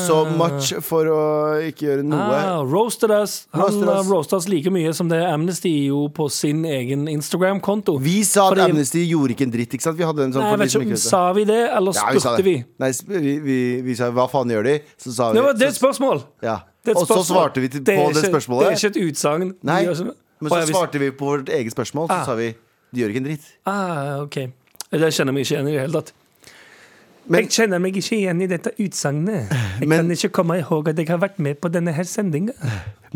[0.00, 1.20] Så much for å
[1.68, 2.24] ikke gjøre noe.
[2.36, 3.34] Ah, roasted us.
[3.52, 4.08] Han Roasted us.
[4.10, 7.96] roasted oss like mye som det Amnesty gjorde på sin egen Instagram-konto.
[8.02, 9.98] Vi sa at Fordi- Amnesty gjorde ikke en dritt, ikke sant?
[9.98, 10.96] Vi hadde en sånn Nei.
[10.96, 12.56] Sa vi det, eller Ja, vi spurte vi?
[12.78, 14.74] Nei, vi, vi, vi sa hva faen gjør de?
[15.00, 16.24] Så sa vi Det, var, det er et spørsmål.
[16.42, 16.56] ja.
[16.86, 18.66] Det Og så svarte vi til, på det ikke- spørsmålet.
[18.68, 19.54] Det er ikke et utsagn.
[19.62, 19.86] Nei,
[20.40, 22.24] men så svarte vi på vårt eget spørsmål, så Ah.
[22.24, 22.54] sa vi
[22.94, 23.46] de gjør ikke en dritt.
[23.66, 24.34] Ah, ok.
[24.90, 26.12] Det kjenner jeg meg ikke igjen i det hele tatt.
[27.28, 29.50] Men- jeg kjenner meg ikke igjen i dette utsagnet.
[29.80, 32.52] Jeg Men- kan ikke komme ihåg at jeg har vært med på denne her sendinga.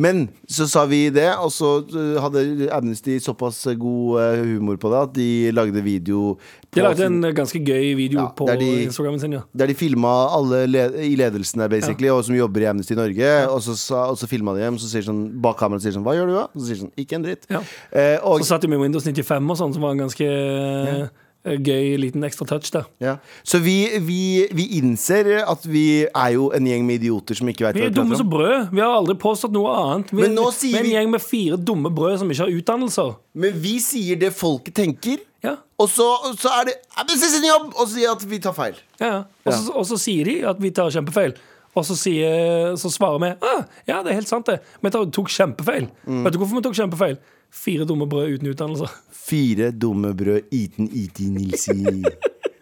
[0.00, 4.88] Men så sa vi det, og så uh, hadde Amnesty såpass god uh, humor på
[4.88, 6.38] det at de lagde video
[6.72, 9.40] De lagde en ganske gøy video Ja, på de- Instagrammen sin, ja.
[9.54, 13.48] Der de filma alle le i ledelsen der, basically, og som jobber i Amnesty Norge.
[13.50, 16.04] Og så, sa- og så filma de dem, så sier sånn, bak kameraet sier sånn
[16.06, 16.46] Hva gjør du, da?
[16.54, 17.44] Og så sier sånn Ikke en dritt.
[17.50, 17.60] Ja.
[17.92, 21.08] Eh, og, Så satt de med Windows 95 og sånn, som var en ganske eh,
[21.44, 22.84] gøy liten ekstra touch der.
[23.00, 23.16] ja.
[23.44, 27.64] Så vi, vi, vi innser at vi er jo en gjeng med idioter som ikke
[27.64, 28.34] veit Vi hva er vi dumme prater som om.
[28.36, 28.74] brød.
[28.76, 30.12] Vi har aldri påstått noe annet.
[30.12, 32.56] Vi, Men nå sier vi er en gjeng med fire dumme brød som ikke har
[32.60, 33.14] utdannelser.
[33.32, 36.04] Men vi sier det folket tenker, Ja, og så,
[36.36, 37.70] så er det er jobb!
[37.80, 38.76] Og sier at vi tar feil.
[39.00, 39.06] ja.
[39.06, 39.22] ja.
[39.46, 41.32] Og, så, og så sier de at vi tar kjempefeil.
[41.74, 44.58] Og så, sier, så svarer vi ah, ja, det er helt sant, det.
[44.82, 45.86] Vi tok kjempefeil.
[46.04, 46.24] Mm.
[46.26, 47.16] Vet du hvorfor vi tok kjempefeil?
[47.50, 48.92] Fire dumme brød uten utdannelser.
[49.12, 52.02] Fire dumme brød uten IT, Nilsi.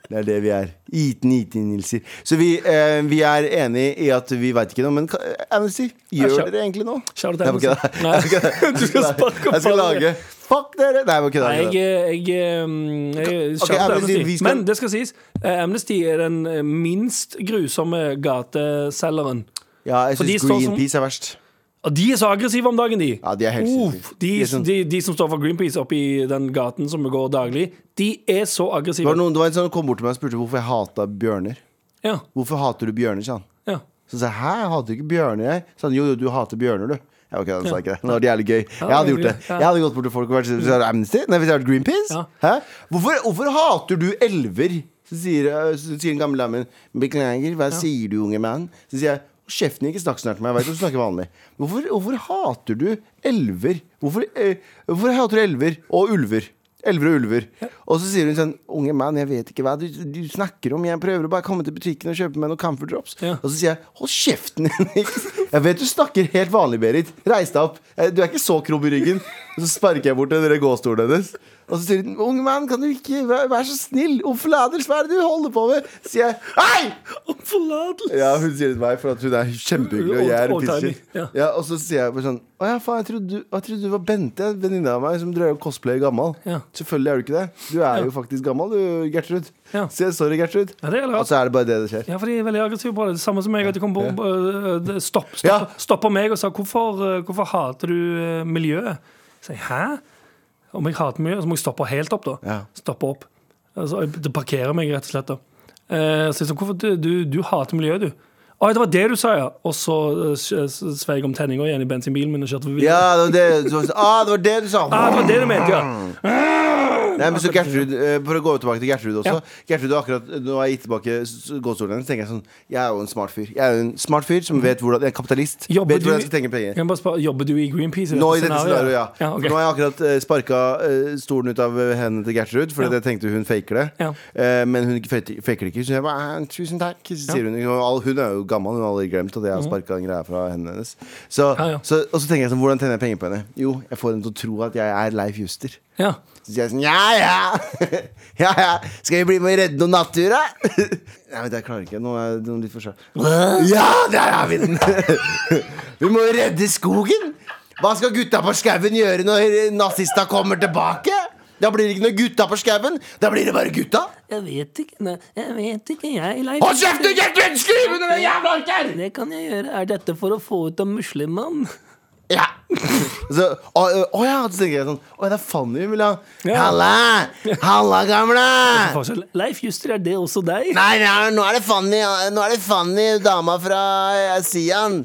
[0.09, 0.66] Det er det vi er.
[0.97, 4.95] Iten, iten Nilsi Så vi, eh, vi er enig i at vi veit ikke noe,
[4.97, 5.09] men
[5.53, 7.03] Amnesty, gjør dere egentlig noe?
[7.14, 8.41] Shout out Amnesty.
[8.80, 10.14] Du skal sparke opp lage
[10.49, 11.03] Fuck dere!
[11.05, 11.49] Nei, okay, da.
[11.53, 12.78] Nei, jeg jeg, jeg, um,
[13.12, 14.36] jeg okay, Amnesty, Amnesty.
[14.39, 15.12] skal- Men det skal sies,
[15.43, 19.45] eh, Amnesty er den eh, minst grusomme gateselgeren.
[19.84, 21.28] Ja, jeg syns Greenpeace som- er verst.
[21.87, 23.11] Og de er så aggressive om dagen, de.
[23.22, 25.79] Ja, de er helt Uff, de, De er sånn- de, de som står for Greenpeace
[25.79, 29.07] oppi den gaten som vi går daglig, de er så Det aggressive.
[29.07, 31.07] var, noen, det var en som kom bort til meg og spurte hvorfor jeg hata
[31.07, 31.57] bjørner.
[32.05, 33.45] Ja, Hvorfor hater du bjørner, sa han.
[33.66, 33.79] ja.
[34.11, 35.64] Så sa jeg hæ, jeg hater ikke bjørner, jeg.
[35.76, 36.99] Så han jo, jo, du hater bjørner, du.
[37.31, 38.01] Ja, ok, han sa ikke det.
[38.03, 38.62] Det var jævlig gøy.
[38.81, 39.35] Jeg hadde gjort det.
[39.49, 41.18] Jeg hadde gått bort til folk og vært sånn så det Amnesty?
[41.29, 42.22] Nei, hvis jeg hadde vært Greenpeace?
[42.41, 42.53] Hæ?
[42.91, 44.79] Hvorfor, hvorfor hater du elver?
[45.09, 46.64] Så sier, så sier den gamle damen
[46.97, 48.66] Beklager, hva sier du, unge mann?
[48.91, 50.03] Så sier jeg «Hold Kjeften, ikke
[50.45, 50.53] med meg.
[50.53, 51.27] Jeg vet at du snakker vanlig.
[51.57, 52.87] Hvorfor, hvorfor hater du
[53.27, 53.81] elver?
[54.05, 56.51] Hvorfor, eh, hvorfor hater du elver og ulver?
[56.87, 57.47] Elver og ulver.
[57.91, 60.85] Og så sier hun sånn Unge mann, jeg vet ikke hva du, du snakker om.
[60.87, 63.17] Jeg prøver å bare komme til butikken og kjøpe meg noen Camphor Drops.
[63.25, 63.35] Ja.
[63.41, 65.11] Og så sier jeg hold kjeften din.
[65.49, 67.11] Jeg vet du snakker helt vanlig, Berit.
[67.27, 67.81] Reis deg opp.
[67.97, 69.19] Eh, Du er ikke så krum i ryggen.
[69.57, 71.33] Og så sparker jeg bort den gåstolen hennes.
[71.69, 74.19] Og så sier hun unge mann, kan du ikke vær, vær så snill?
[74.25, 75.89] Om hva er det du holder på med?
[76.03, 76.93] Så sier jeg hei!
[77.29, 77.37] Om.
[78.16, 80.62] Ja, hun sier det til meg for at hun er kjempehyggelig, og jeg er en
[80.64, 81.03] pissshit.
[81.16, 81.27] ja.
[81.37, 83.85] Ja, og så sier jeg bare sånn Å ja, faen, jeg trodde du, jeg trodde
[83.85, 86.33] du var Bente, venninna av meg som drev og cosplayer gammal.
[86.49, 86.59] Ja.
[86.75, 87.45] Selvfølgelig er du ikke det.
[87.69, 88.81] Du er jo faktisk gammal, du,
[89.14, 89.53] Gertrud.
[89.75, 89.85] Ja.
[89.93, 90.73] Så sorry, Gertrud.
[90.83, 92.09] Er og så er det bare det det skjer.
[92.11, 93.19] Ja, for de er veldig aggressive på det.
[93.19, 93.69] Det samme som meg.
[93.71, 94.07] At de kom på,
[94.89, 98.97] det- stopp, stopp, stoppa meg og sa hvorfor, øh, hvorfor hater du øh, miljøet?
[99.45, 99.99] Så jeg, hæ?
[100.79, 102.39] Om jeg hater miljøet, så må jeg stoppe helt opp, da.
[102.47, 102.59] Ja.
[102.79, 103.29] Stoppe opp.
[103.79, 105.29] Altså, det parkerer meg, rett og slett.
[105.31, 105.39] da
[105.95, 108.24] eh, Så sa hvorfor du, du, du hater miljøet, du?
[108.59, 109.51] Å, det var det du sa, ja.
[109.62, 109.97] Og så
[110.35, 112.83] uh, svei jeg om tenninga igjen i bensinbilen min og kjørte forbi.
[112.83, 114.89] Ja, det var det, så, ah, det var det du sa.
[114.91, 117.08] Ah, det var det du mente, ja.
[117.19, 119.35] Nei, men så Gertrud, eh, For å gå tilbake til Gertrud også.
[119.35, 119.41] Ja.
[119.73, 122.07] Gertrud har akkurat Nå har jeg gitt tilbake s- hennes.
[122.07, 123.49] tenker Jeg sånn Jeg er jo en smart fyr.
[123.55, 125.66] Jeg er jo en smart fyr som vet hvordan En kapitalist.
[125.69, 126.75] Jobber vet hvordan jeg skal tenke penger.
[126.79, 128.14] Jeg spørre, Jobber du i Greenpeace?
[128.16, 129.07] Nå i dette scenarioet, ja.
[129.21, 129.49] ja okay.
[129.49, 132.89] Nå har jeg akkurat uh, sparka eh, stolen ut av eh, hendene til Gertrud, fordi
[132.89, 133.01] Ja.
[133.01, 133.87] jeg tenkte hun faker det.
[134.01, 134.12] Ja.
[134.35, 135.85] Eh, men hun faker det ikke.
[135.85, 137.03] Så jeg bare "Eh, tusen takk.
[137.05, 139.97] Så sier hun, hun er jo gammel, hun har aldri glemt at jeg har sparka
[139.97, 140.97] en greie fra hendene hennes.
[141.29, 141.55] Så.
[141.83, 143.45] Så, og så tenker jeg sånn, hvordan tjener jeg penger på henne?
[143.57, 145.71] Jo, jeg får henne til å tro at jeg er Leif Juster.
[145.99, 146.14] Ja.
[146.49, 147.89] Så sier jeg sånn Ja, ja!
[148.43, 148.69] ja, ja.
[149.03, 150.41] Skal vi bli med og redde noe natur, da?
[151.29, 151.99] Nei, men jeg klarer ikke.
[152.01, 153.03] Nå er det litt for svært.
[153.69, 154.79] Ja, der har vi den!
[156.01, 157.35] vi må jo redde skogen!
[157.83, 161.13] Hva skal gutta på skauen gjøre når nazista kommer tilbake?
[161.61, 162.97] Da blir det ikke noe gutta på skauen.
[163.21, 164.07] Da blir det bare gutta.
[164.33, 164.97] Jeg vet ikke.
[165.05, 166.65] Nei, jeg vet ikke, jeg, Leif.
[166.65, 167.61] Hold kjeft, du!
[167.61, 168.91] Skriv under det jævla orker!
[169.03, 169.77] Det kan jeg gjøre.
[169.83, 171.69] Er dette for å få ut av muslimmann?
[172.33, 172.47] Ja.
[173.29, 173.45] Så,
[173.76, 176.11] å, å ja, så tenker jeg sånn Å, det er Fanny hun vil ha.
[176.49, 176.59] Ja.
[176.66, 176.91] Halla!
[177.62, 178.45] Halla, gamle!
[178.95, 179.22] Forskjell.
[179.37, 180.70] Leif Juster, er det også deg?
[180.76, 182.01] Nei, nei, nå er det Fanny,
[182.33, 183.81] nå er det Fanny dama fra
[184.16, 185.03] eh, Sian.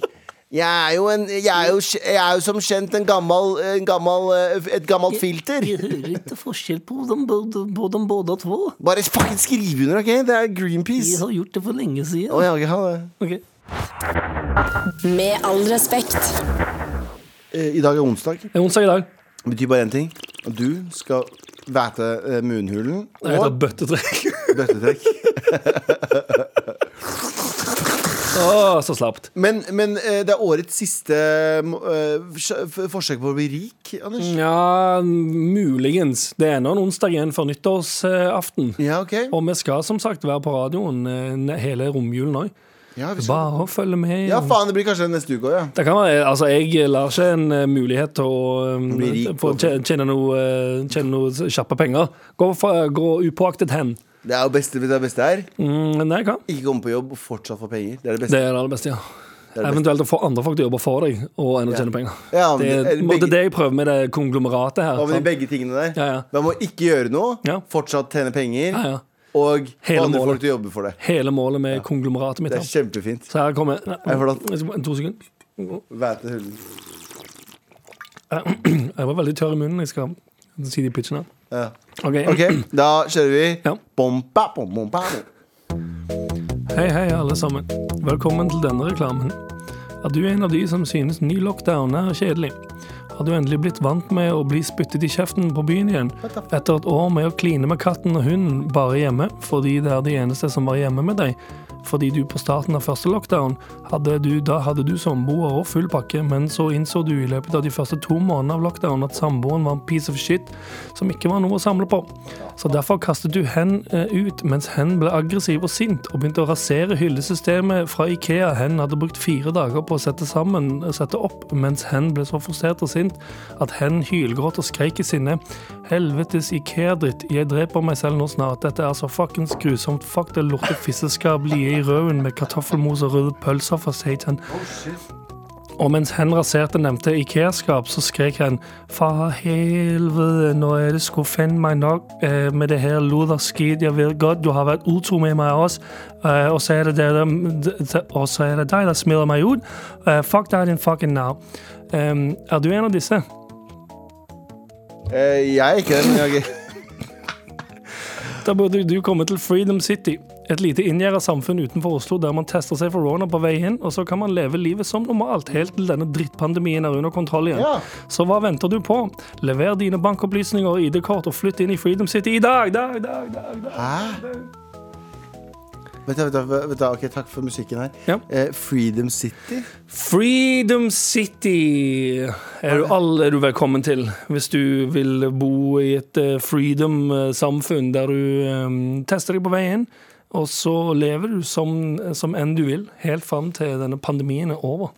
[0.53, 3.87] Jeg er jo, en, jeg er jo, jeg er jo som kjent en gammel, en
[3.89, 5.65] gammel, eh, et gammelt filter.
[5.65, 8.59] Jeg hører ikke forskjell på dem, både, på dem både to.
[8.77, 10.11] Bare fucking skriv under, OK?
[10.27, 11.09] Det er Greenpeace.
[11.09, 12.29] Vi har gjort det for lenge siden.
[12.29, 13.01] Å ja, ok, ha det.
[13.25, 13.33] Ok.
[15.09, 16.21] Med all respekt.
[17.53, 18.39] Eh, I dag er onsdag.
[18.43, 19.03] Det er onsdag i dag.
[19.43, 20.11] Det betyr bare én ting.
[20.57, 21.23] Du skal
[21.67, 22.07] væte
[22.43, 24.23] munhulen munnhulen Jeg heter bøttetrekk.
[24.57, 25.01] bøttetrekk.
[28.33, 29.29] Å, så slapt.
[29.37, 34.25] Men, men eh, det er årets siste eh, f- forsøk på å bli rik, Anders.
[34.33, 36.31] Ja, muligens.
[36.41, 38.73] Det er ennå en onsdag igjen før nyttårsaften.
[38.81, 39.13] Ja, ok.
[39.29, 41.05] Og vi skal som sagt være på radioen
[41.53, 42.49] eh, hele romjulen òg.
[42.95, 44.27] Ja, skal- Bare å følge med.
[44.29, 45.65] ja, faen, det blir kanskje neste uke òg, ja.
[45.73, 49.55] Det kan være, altså Jeg lar ikke en uh, mulighet til å um, rik, få
[49.57, 50.37] tjene noe,
[50.85, 52.07] uh, noe kjappe penger.
[52.37, 53.95] Gå, for, gå upåaktet hen.
[54.23, 55.43] Det er jo beste, det beste er.
[55.57, 56.37] Mm, men det kan.
[56.47, 57.97] Ikke komme på jobb og fortsatt få penger.
[58.01, 58.37] Det er det beste.
[58.37, 59.01] Det er det aller beste, ja.
[59.53, 62.13] Eventuelt å få andre folk til å jobbe for deg, og enda tjene penger.
[62.33, 64.97] Ja, men det er en måte det jeg prøver med det konglomeratet her.
[64.97, 65.91] Hva med de begge tingene der?
[65.99, 66.21] Ja, ja.
[66.33, 67.59] Man må ikke gjøre noe, Ja.
[67.69, 68.99] fortsatt tjene penger, Ja, ja.
[69.35, 70.27] Og Hele andre målet.
[70.29, 70.93] folk til å jobbe for det.
[71.07, 72.53] Hele målet med konglomeratet mitt.
[72.53, 72.83] Det er her.
[72.83, 73.25] kjempefint.
[73.31, 74.43] Så her kommer Er flott.
[74.85, 75.29] To sekunder.
[75.89, 76.57] Væte hullen.
[78.97, 79.79] Jeg var veldig tørr i munnen.
[79.83, 80.15] Jeg skal
[80.69, 81.23] si de pitchene.
[81.53, 81.67] Ja.
[82.03, 82.15] Ok.
[82.33, 82.41] OK,
[82.73, 83.45] da kjører vi.
[83.65, 83.75] Ja.
[83.97, 85.79] Bomba, bom, bomba, bom.
[86.73, 87.67] Hei, hei, alle sammen.
[88.01, 89.29] Velkommen til denne reklamen.
[90.03, 92.49] Er du en av de som synes ny lockdown er kjedelig?
[93.17, 96.09] Har du endelig blitt vant med å bli spyttet i kjeften på byen igjen?
[96.25, 100.01] Etter et år med å kline med katten og hunden bare hjemme, fordi det er
[100.05, 101.37] de eneste som var hjemme med deg?
[101.87, 103.57] Fordi du på starten av første lockdown,
[103.91, 107.55] hadde du, da hadde du samboer og full pakke, men så innså du i løpet
[107.55, 110.51] av de første to månedene av lockdown at samboeren var en piece of shit
[110.97, 112.01] som ikke var noe å samle på.
[112.59, 116.43] Så derfor kastet du hen eh, ut, mens hen ble aggressiv og sint, og begynte
[116.43, 121.17] å rasere hyllesystemet fra Ikea hen hadde brukt fire dager på å sette sammen, sette
[121.17, 123.17] opp, mens hen ble så frustrert og sint
[123.63, 125.37] at hen hylgråt og skreik i sinne.
[125.89, 130.45] Helvetes Ikea-dritt, jeg dreper meg selv nå snart, dette er så fuckings grusomt, fuck det
[130.47, 134.39] lorte fisseskap lie i røven med kartoffelmos og røde pølser for satan.
[135.79, 138.59] Og mens hen raserte nevnte Ikea-skap, så skrek han
[138.93, 143.81] For helvete, nå er det skulle finne meg nok eh, med det her luderskit.
[143.81, 145.81] Jeg vet godt du har vært utro med meg også,
[146.25, 147.25] eh, og, så er det dere,
[148.11, 149.65] og så er det deg der smiler meg ut.
[150.07, 151.39] Eh, fuck deg, din fucking now.
[151.93, 153.21] Er du en av disse?
[155.13, 156.17] Eh, jeg er ikke den.
[156.17, 156.43] Jeg,
[158.45, 160.17] Da burde du komme til Freedom City,
[160.49, 163.77] et lite inngjerda samfunn utenfor Oslo der man tester seg for rona på vei inn,
[163.81, 167.51] og så kan man leve livet som normalt helt til denne drittpandemien er under kontroll
[167.51, 167.63] igjen.
[167.63, 167.77] Ja.
[168.11, 169.05] Så hva venter du på?
[169.45, 172.73] Lever dine bankopplysninger og ID-kort og flytt inn i Freedom City i dag!
[172.73, 173.71] dag, dag, dag, dag.
[173.77, 174.63] Hæ?
[176.05, 176.17] Vet
[176.79, 177.91] du, ok, Takk for musikken her.
[178.07, 178.17] Ja.
[178.29, 179.61] Eh, Freedom City.
[179.87, 182.27] Freedom City
[182.61, 187.93] er du, all, er du velkommen til hvis du vil bo i et eh, freedom-samfunn
[187.95, 188.19] der du
[188.65, 189.87] um, tester deg på vei inn,
[190.33, 191.73] og så lever du som,
[192.17, 194.91] som enn du vil, helt fram til denne pandemien er over.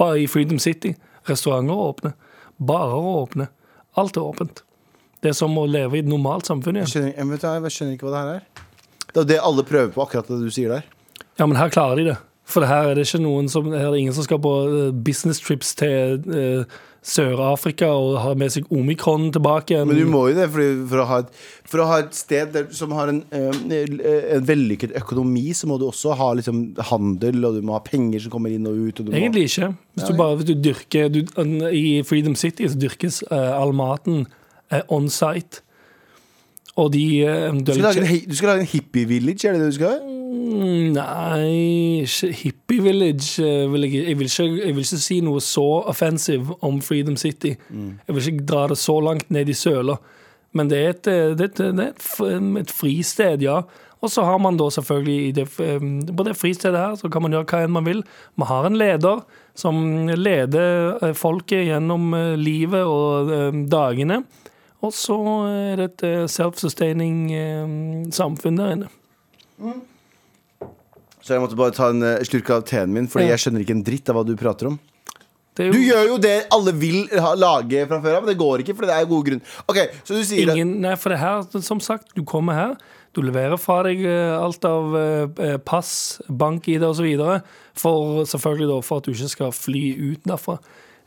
[0.00, 0.94] Bare i Freedom City.
[1.28, 2.12] Restauranter er åpne.
[2.56, 3.48] Barer er åpne.
[4.00, 4.62] Alt er åpent.
[5.20, 6.92] Det er som å leve i et normalt samfunn Jeg igjen.
[6.94, 8.66] skjønner, jeg, vet, jeg skjønner ikke hva det her er.
[9.10, 10.86] Det er det alle prøver på, akkurat det du sier der.
[11.36, 12.16] Ja, men her klarer de det.
[12.50, 14.94] For her er det ikke noen som, her er det ingen som skal på eh,
[15.06, 19.78] business trips til eh, Sør-Afrika og har med seg omikron tilbake.
[19.88, 21.30] Men du må jo det, fordi for, å ha et,
[21.72, 25.78] for å ha et sted der, som har en, eh, en vellykket økonomi, så må
[25.80, 29.00] du også ha liksom, handel, og du må ha penger som kommer inn og ut.
[29.00, 29.72] Og du må, Egentlig ikke.
[29.96, 31.22] Hvis du bare hvis du dyrker du,
[31.72, 34.26] I Freedom City så dyrkes uh, all maten
[34.68, 35.64] uh, on site.
[36.76, 39.72] Og de uh, du, skal lage en, du skal lage en hippie-village, er det det
[39.72, 40.00] du skal?
[40.30, 45.20] Mm, Nei, ikke Hippie Village eh, vil jeg, jeg, vil ikke, jeg vil ikke si
[45.24, 47.54] noe så offensive om Freedom City.
[48.06, 49.96] Jeg vil ikke dra det så langt ned i søla.
[50.52, 53.62] Men det er et, eh, det er det er et, et fristed, ja.
[54.00, 55.80] Og så har man da selvfølgelig i det, eh,
[56.16, 58.02] På det fristedet her så kan man gjøre hva enn man vil.
[58.36, 59.22] Man har en leder
[59.54, 64.22] som leder eh, folket gjennom eh, livet og eh, dagene.
[64.80, 65.18] Og så
[65.50, 67.74] er det et eh, self-sustaining eh,
[68.16, 68.92] samfunn der inne.
[71.30, 73.36] Så jeg måtte bare ta en eh, slurk av teen min, Fordi Ja.
[73.36, 74.80] jeg skjønner ikke en dritt av hva du prater om.
[75.54, 78.30] Det er Du jo gjør jo det alle vil ha, lage fra før av, men
[78.32, 79.42] det går ikke, for det er gode grunn.
[79.68, 82.74] Ok, så du sier ingen Nei, for det her, som sagt, du kommer her,
[83.14, 87.42] du leverer fra deg eh, alt av eh, pass, bank-ID videre,
[87.74, 90.58] for selvfølgelig da for at du ikke skal fly ut derfra.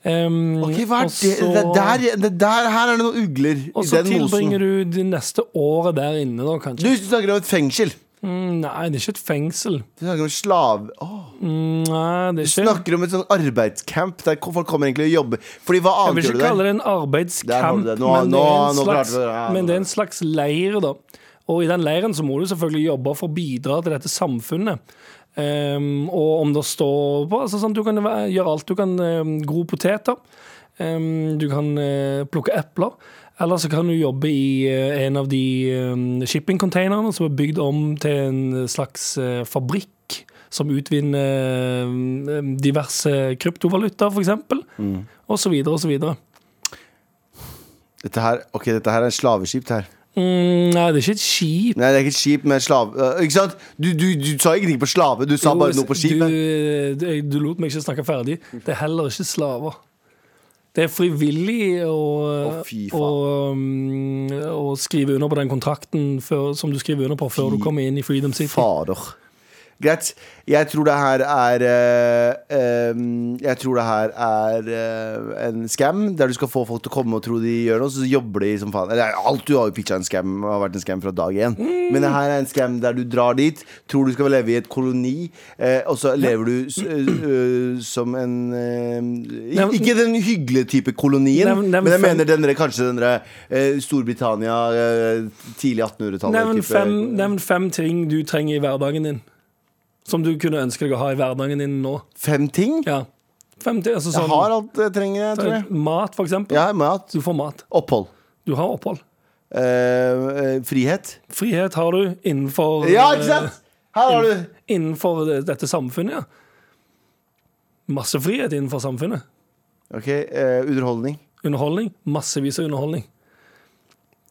[0.04, 1.16] Um, Ok, hva er det?
[1.16, 4.60] så- det, der, det der, Her er det noen ugler Og i så den tilbringer
[4.60, 4.90] mosen.
[4.92, 6.98] du det neste året der inne, da, Du kanskje.
[7.08, 7.94] snakker om et fengsel.
[8.24, 9.82] Mm, nei, det er ikke et fengsel.
[10.00, 10.94] Du snakker om slave...
[11.04, 11.26] Oh.
[11.42, 15.10] Mm, nei, det er ikke Du snakker om et sånt arbeidscamp der folk kommer egentlig
[15.10, 15.42] og jobber.
[15.68, 16.70] Fordi hva Jeg annet vil gjør ikke du kalle der?
[16.70, 16.86] det en
[17.52, 17.98] Der du det.
[18.00, 19.26] Nå- men, det er en slags, det.
[19.28, 20.94] Ja, men det er en slags leir, da.
[21.52, 24.96] Og i den leiren så må du selvfølgelig jobbe for å bidra til dette samfunnet.
[25.36, 28.68] Um, og om det står på altså sånn, Du kan gjøre alt.
[28.70, 30.16] Du kan um, gro poteter.
[30.80, 32.96] Um, du kan uh, plukke epler.
[33.44, 35.46] Eller så kan du jobbe i eh, en av de
[35.92, 40.22] um, shippingcontainerne som er bygd om til en slags eh, fabrikk
[40.54, 44.32] som utvinner eh, diverse kryptovaluta, f.eks.
[44.78, 45.02] Mm.
[45.34, 46.16] Så videre.
[48.04, 49.68] Dette her, ok, dette her er slaveskip.
[49.68, 51.78] det her Mm, nei, det er ikke et skip.
[51.78, 52.94] Nei, det er ikke et skip med slave...
[52.94, 53.56] uh, ikke sant?
[53.82, 56.22] Du, du, du sa ingenting på slave, du sa Jo, bare noe på skip.
[56.22, 56.36] Du,
[57.02, 58.36] du, du lot meg ikke snakke ferdig.
[58.54, 59.80] Det er heller ikke slaver.
[60.74, 61.98] Det er frivillig å,
[62.50, 62.62] Å,
[62.98, 63.10] å,
[63.54, 67.60] um, å skrive under på den kontrakten før, som du skriver under på før Fy
[67.60, 68.50] du kommer inn i Freedom City.
[68.50, 68.98] Fader.
[69.84, 70.14] Greit.
[70.48, 76.02] Jeg tror det her er øh, øhm, Jeg tror det her er øh, en scam
[76.20, 78.44] der du skal få folk til å komme og tro de gjør noe, så jobber
[78.44, 78.92] de som faen.
[78.92, 81.56] Eller, alt du har jo pitcha en scam, har vært en scam fra dag én.
[81.64, 83.62] Men det her er en scam der du drar dit,
[83.92, 85.30] tror du skal leve i et koloni,
[85.60, 88.44] eh, og så lever du s- øh, som en
[89.74, 93.20] Ikke den hyggelige type kolonien, Nevn- nevn men jeg mener den der, kanskje den der
[93.50, 95.24] eh, Storbritannia, eh,
[95.60, 96.34] tidlig 1800-tallet.
[96.40, 99.22] Nevn fem, nevn fem ting du trenger i hverdagen din.
[100.08, 101.98] Som du kunne ønske deg å ha i hverdagen din nå.
[102.20, 102.82] Fem ting?
[102.88, 103.04] Ja.
[103.64, 105.66] Fem ting, altså Jeg sånn, har alt jeg trenger, tror jeg.
[105.88, 106.58] Mat, for eksempel.
[106.58, 107.08] Ja, mat.
[107.14, 107.64] Du får mat.
[107.72, 108.10] Opphold.
[108.44, 109.00] Du har opphold.
[109.54, 109.64] Eh,
[110.44, 111.20] eh, frihet.
[111.32, 113.62] Frihet har du innenfor Ja, ikke sant?
[113.94, 116.24] Her har du innenfor dette samfunnet, ja.
[117.94, 119.24] Masse frihet innenfor samfunnet.
[119.94, 121.20] Ok, eh, underholdning.
[121.44, 121.94] Underholdning.
[122.04, 123.06] Massevis av underholdning.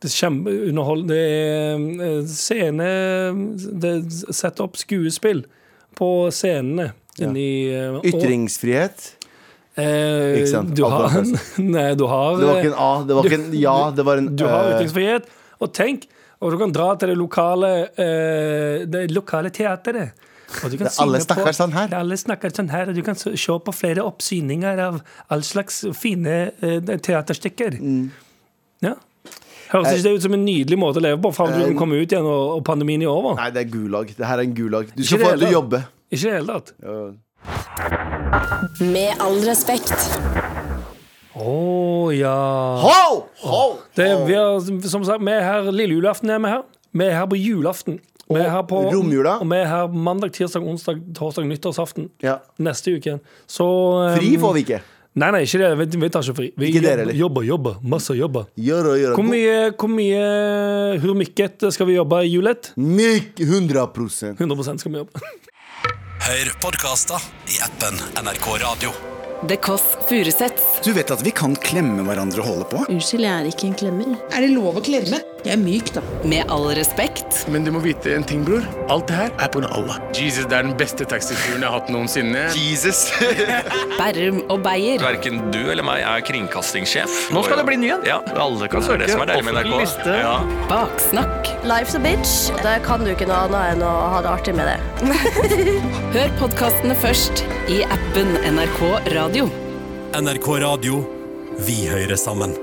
[0.02, 1.06] Det er kjempeunderhold...
[1.08, 2.88] Det er eh, scene
[3.54, 5.44] Det er Sett opp skuespill
[6.02, 6.90] på scenene
[7.20, 7.28] Ja.
[7.30, 9.10] eh, Ytringsfrihet.
[9.76, 10.74] Eh, Ikke sant?
[10.76, 11.14] Du har,
[11.76, 14.20] nei, du har Det var ikke en A, det var ikke en ja, det var
[14.20, 15.30] en Du har eh, ytringsfrihet.
[15.62, 16.04] Og tenk,
[16.42, 20.12] og du kan dra til det lokale eh, Det lokale teateret.
[20.64, 21.94] Og du kan Det- alle snakker på- sånn her.
[21.96, 24.98] Alle snakker sånn her, og du kan se se på flere oppsyninger av
[25.32, 27.78] all slags fine eh, teaterstykker.
[27.80, 28.10] Mm.
[28.84, 28.94] Ja.
[29.72, 31.78] Høres ikke det ut som en nydelig måte å leve på fram til du kan
[31.80, 33.36] komme ut igjen og, og pandemien er over?
[33.38, 34.12] Nei, det er gulag.
[34.18, 34.92] Det her er en gulag.
[34.92, 35.84] Du skal få alle til å jobbe.
[36.12, 36.74] Ikke i det hele tatt.
[36.84, 36.96] Ja.
[38.92, 39.96] Med all respekt.
[41.32, 41.56] Å
[42.12, 42.36] ja.
[42.84, 43.24] Ho!
[43.46, 43.64] Ho!
[43.96, 44.60] Det, vi er,
[44.92, 46.64] som sagt, vi er her lille julaften er vi her.
[46.92, 48.00] Vi er her på julaften.
[48.32, 49.38] Vi er her på, romjula.
[49.42, 52.10] Og vi er her mandag, tirsdag, onsdag, torsdag, nyttårsaften.
[52.24, 52.38] Ja.
[52.62, 53.22] Neste uke igjen.
[53.50, 54.80] Så um, Fri får vi ikke.
[55.12, 55.70] Nei, nei, ikke det.
[55.76, 56.46] Vi, vi tar ikke fri.
[56.56, 57.74] Vi Ikke jobber, dere, jobber, jobber.
[57.84, 58.46] Masse jobber.
[58.56, 59.16] Gjør og gjør.
[59.18, 60.24] Hvor mye, hvor mye
[61.04, 62.72] hurmikket skal vi jobbe i julet?
[62.80, 65.24] Myk 100% 100% skal vi jobbe.
[66.22, 69.11] Hør podkaster i appen NRK Radio.
[69.48, 70.62] The Kåss Furuseths.
[70.84, 72.84] Du vet at vi kan klemme hverandre og holde på?
[72.92, 74.12] Unnskyld, jeg er ikke en klemmer.
[74.30, 75.18] Er det lov å klemme?
[75.42, 76.02] Jeg er myk, da.
[76.30, 77.40] Med all respekt.
[77.50, 78.62] Men du må vite en ting, bror.
[78.92, 79.96] Alt det her er på grunn av Allah.
[80.14, 82.44] Jesus, det er den beste taxituren jeg har hatt noensinne.
[82.54, 83.08] Jesus.
[83.98, 85.02] Berrum og Beyer.
[85.02, 87.16] Verken du eller meg er kringkastingssjef.
[87.34, 88.06] Nå skal det bli ny en.
[88.06, 90.06] Ja, alle kan gjøre det som er deilig med NRK.
[90.22, 90.36] Ja.
[90.70, 91.50] Baksnakk.
[91.66, 92.36] Life's a bitch.
[92.62, 94.78] Da kan du ikke noe annet enn å ha det artig med det.
[96.14, 98.80] Hør podkastene først i appen NRK
[99.32, 99.48] Radio.
[100.12, 101.04] NRK Radio.
[101.66, 102.61] Vi hører sammen.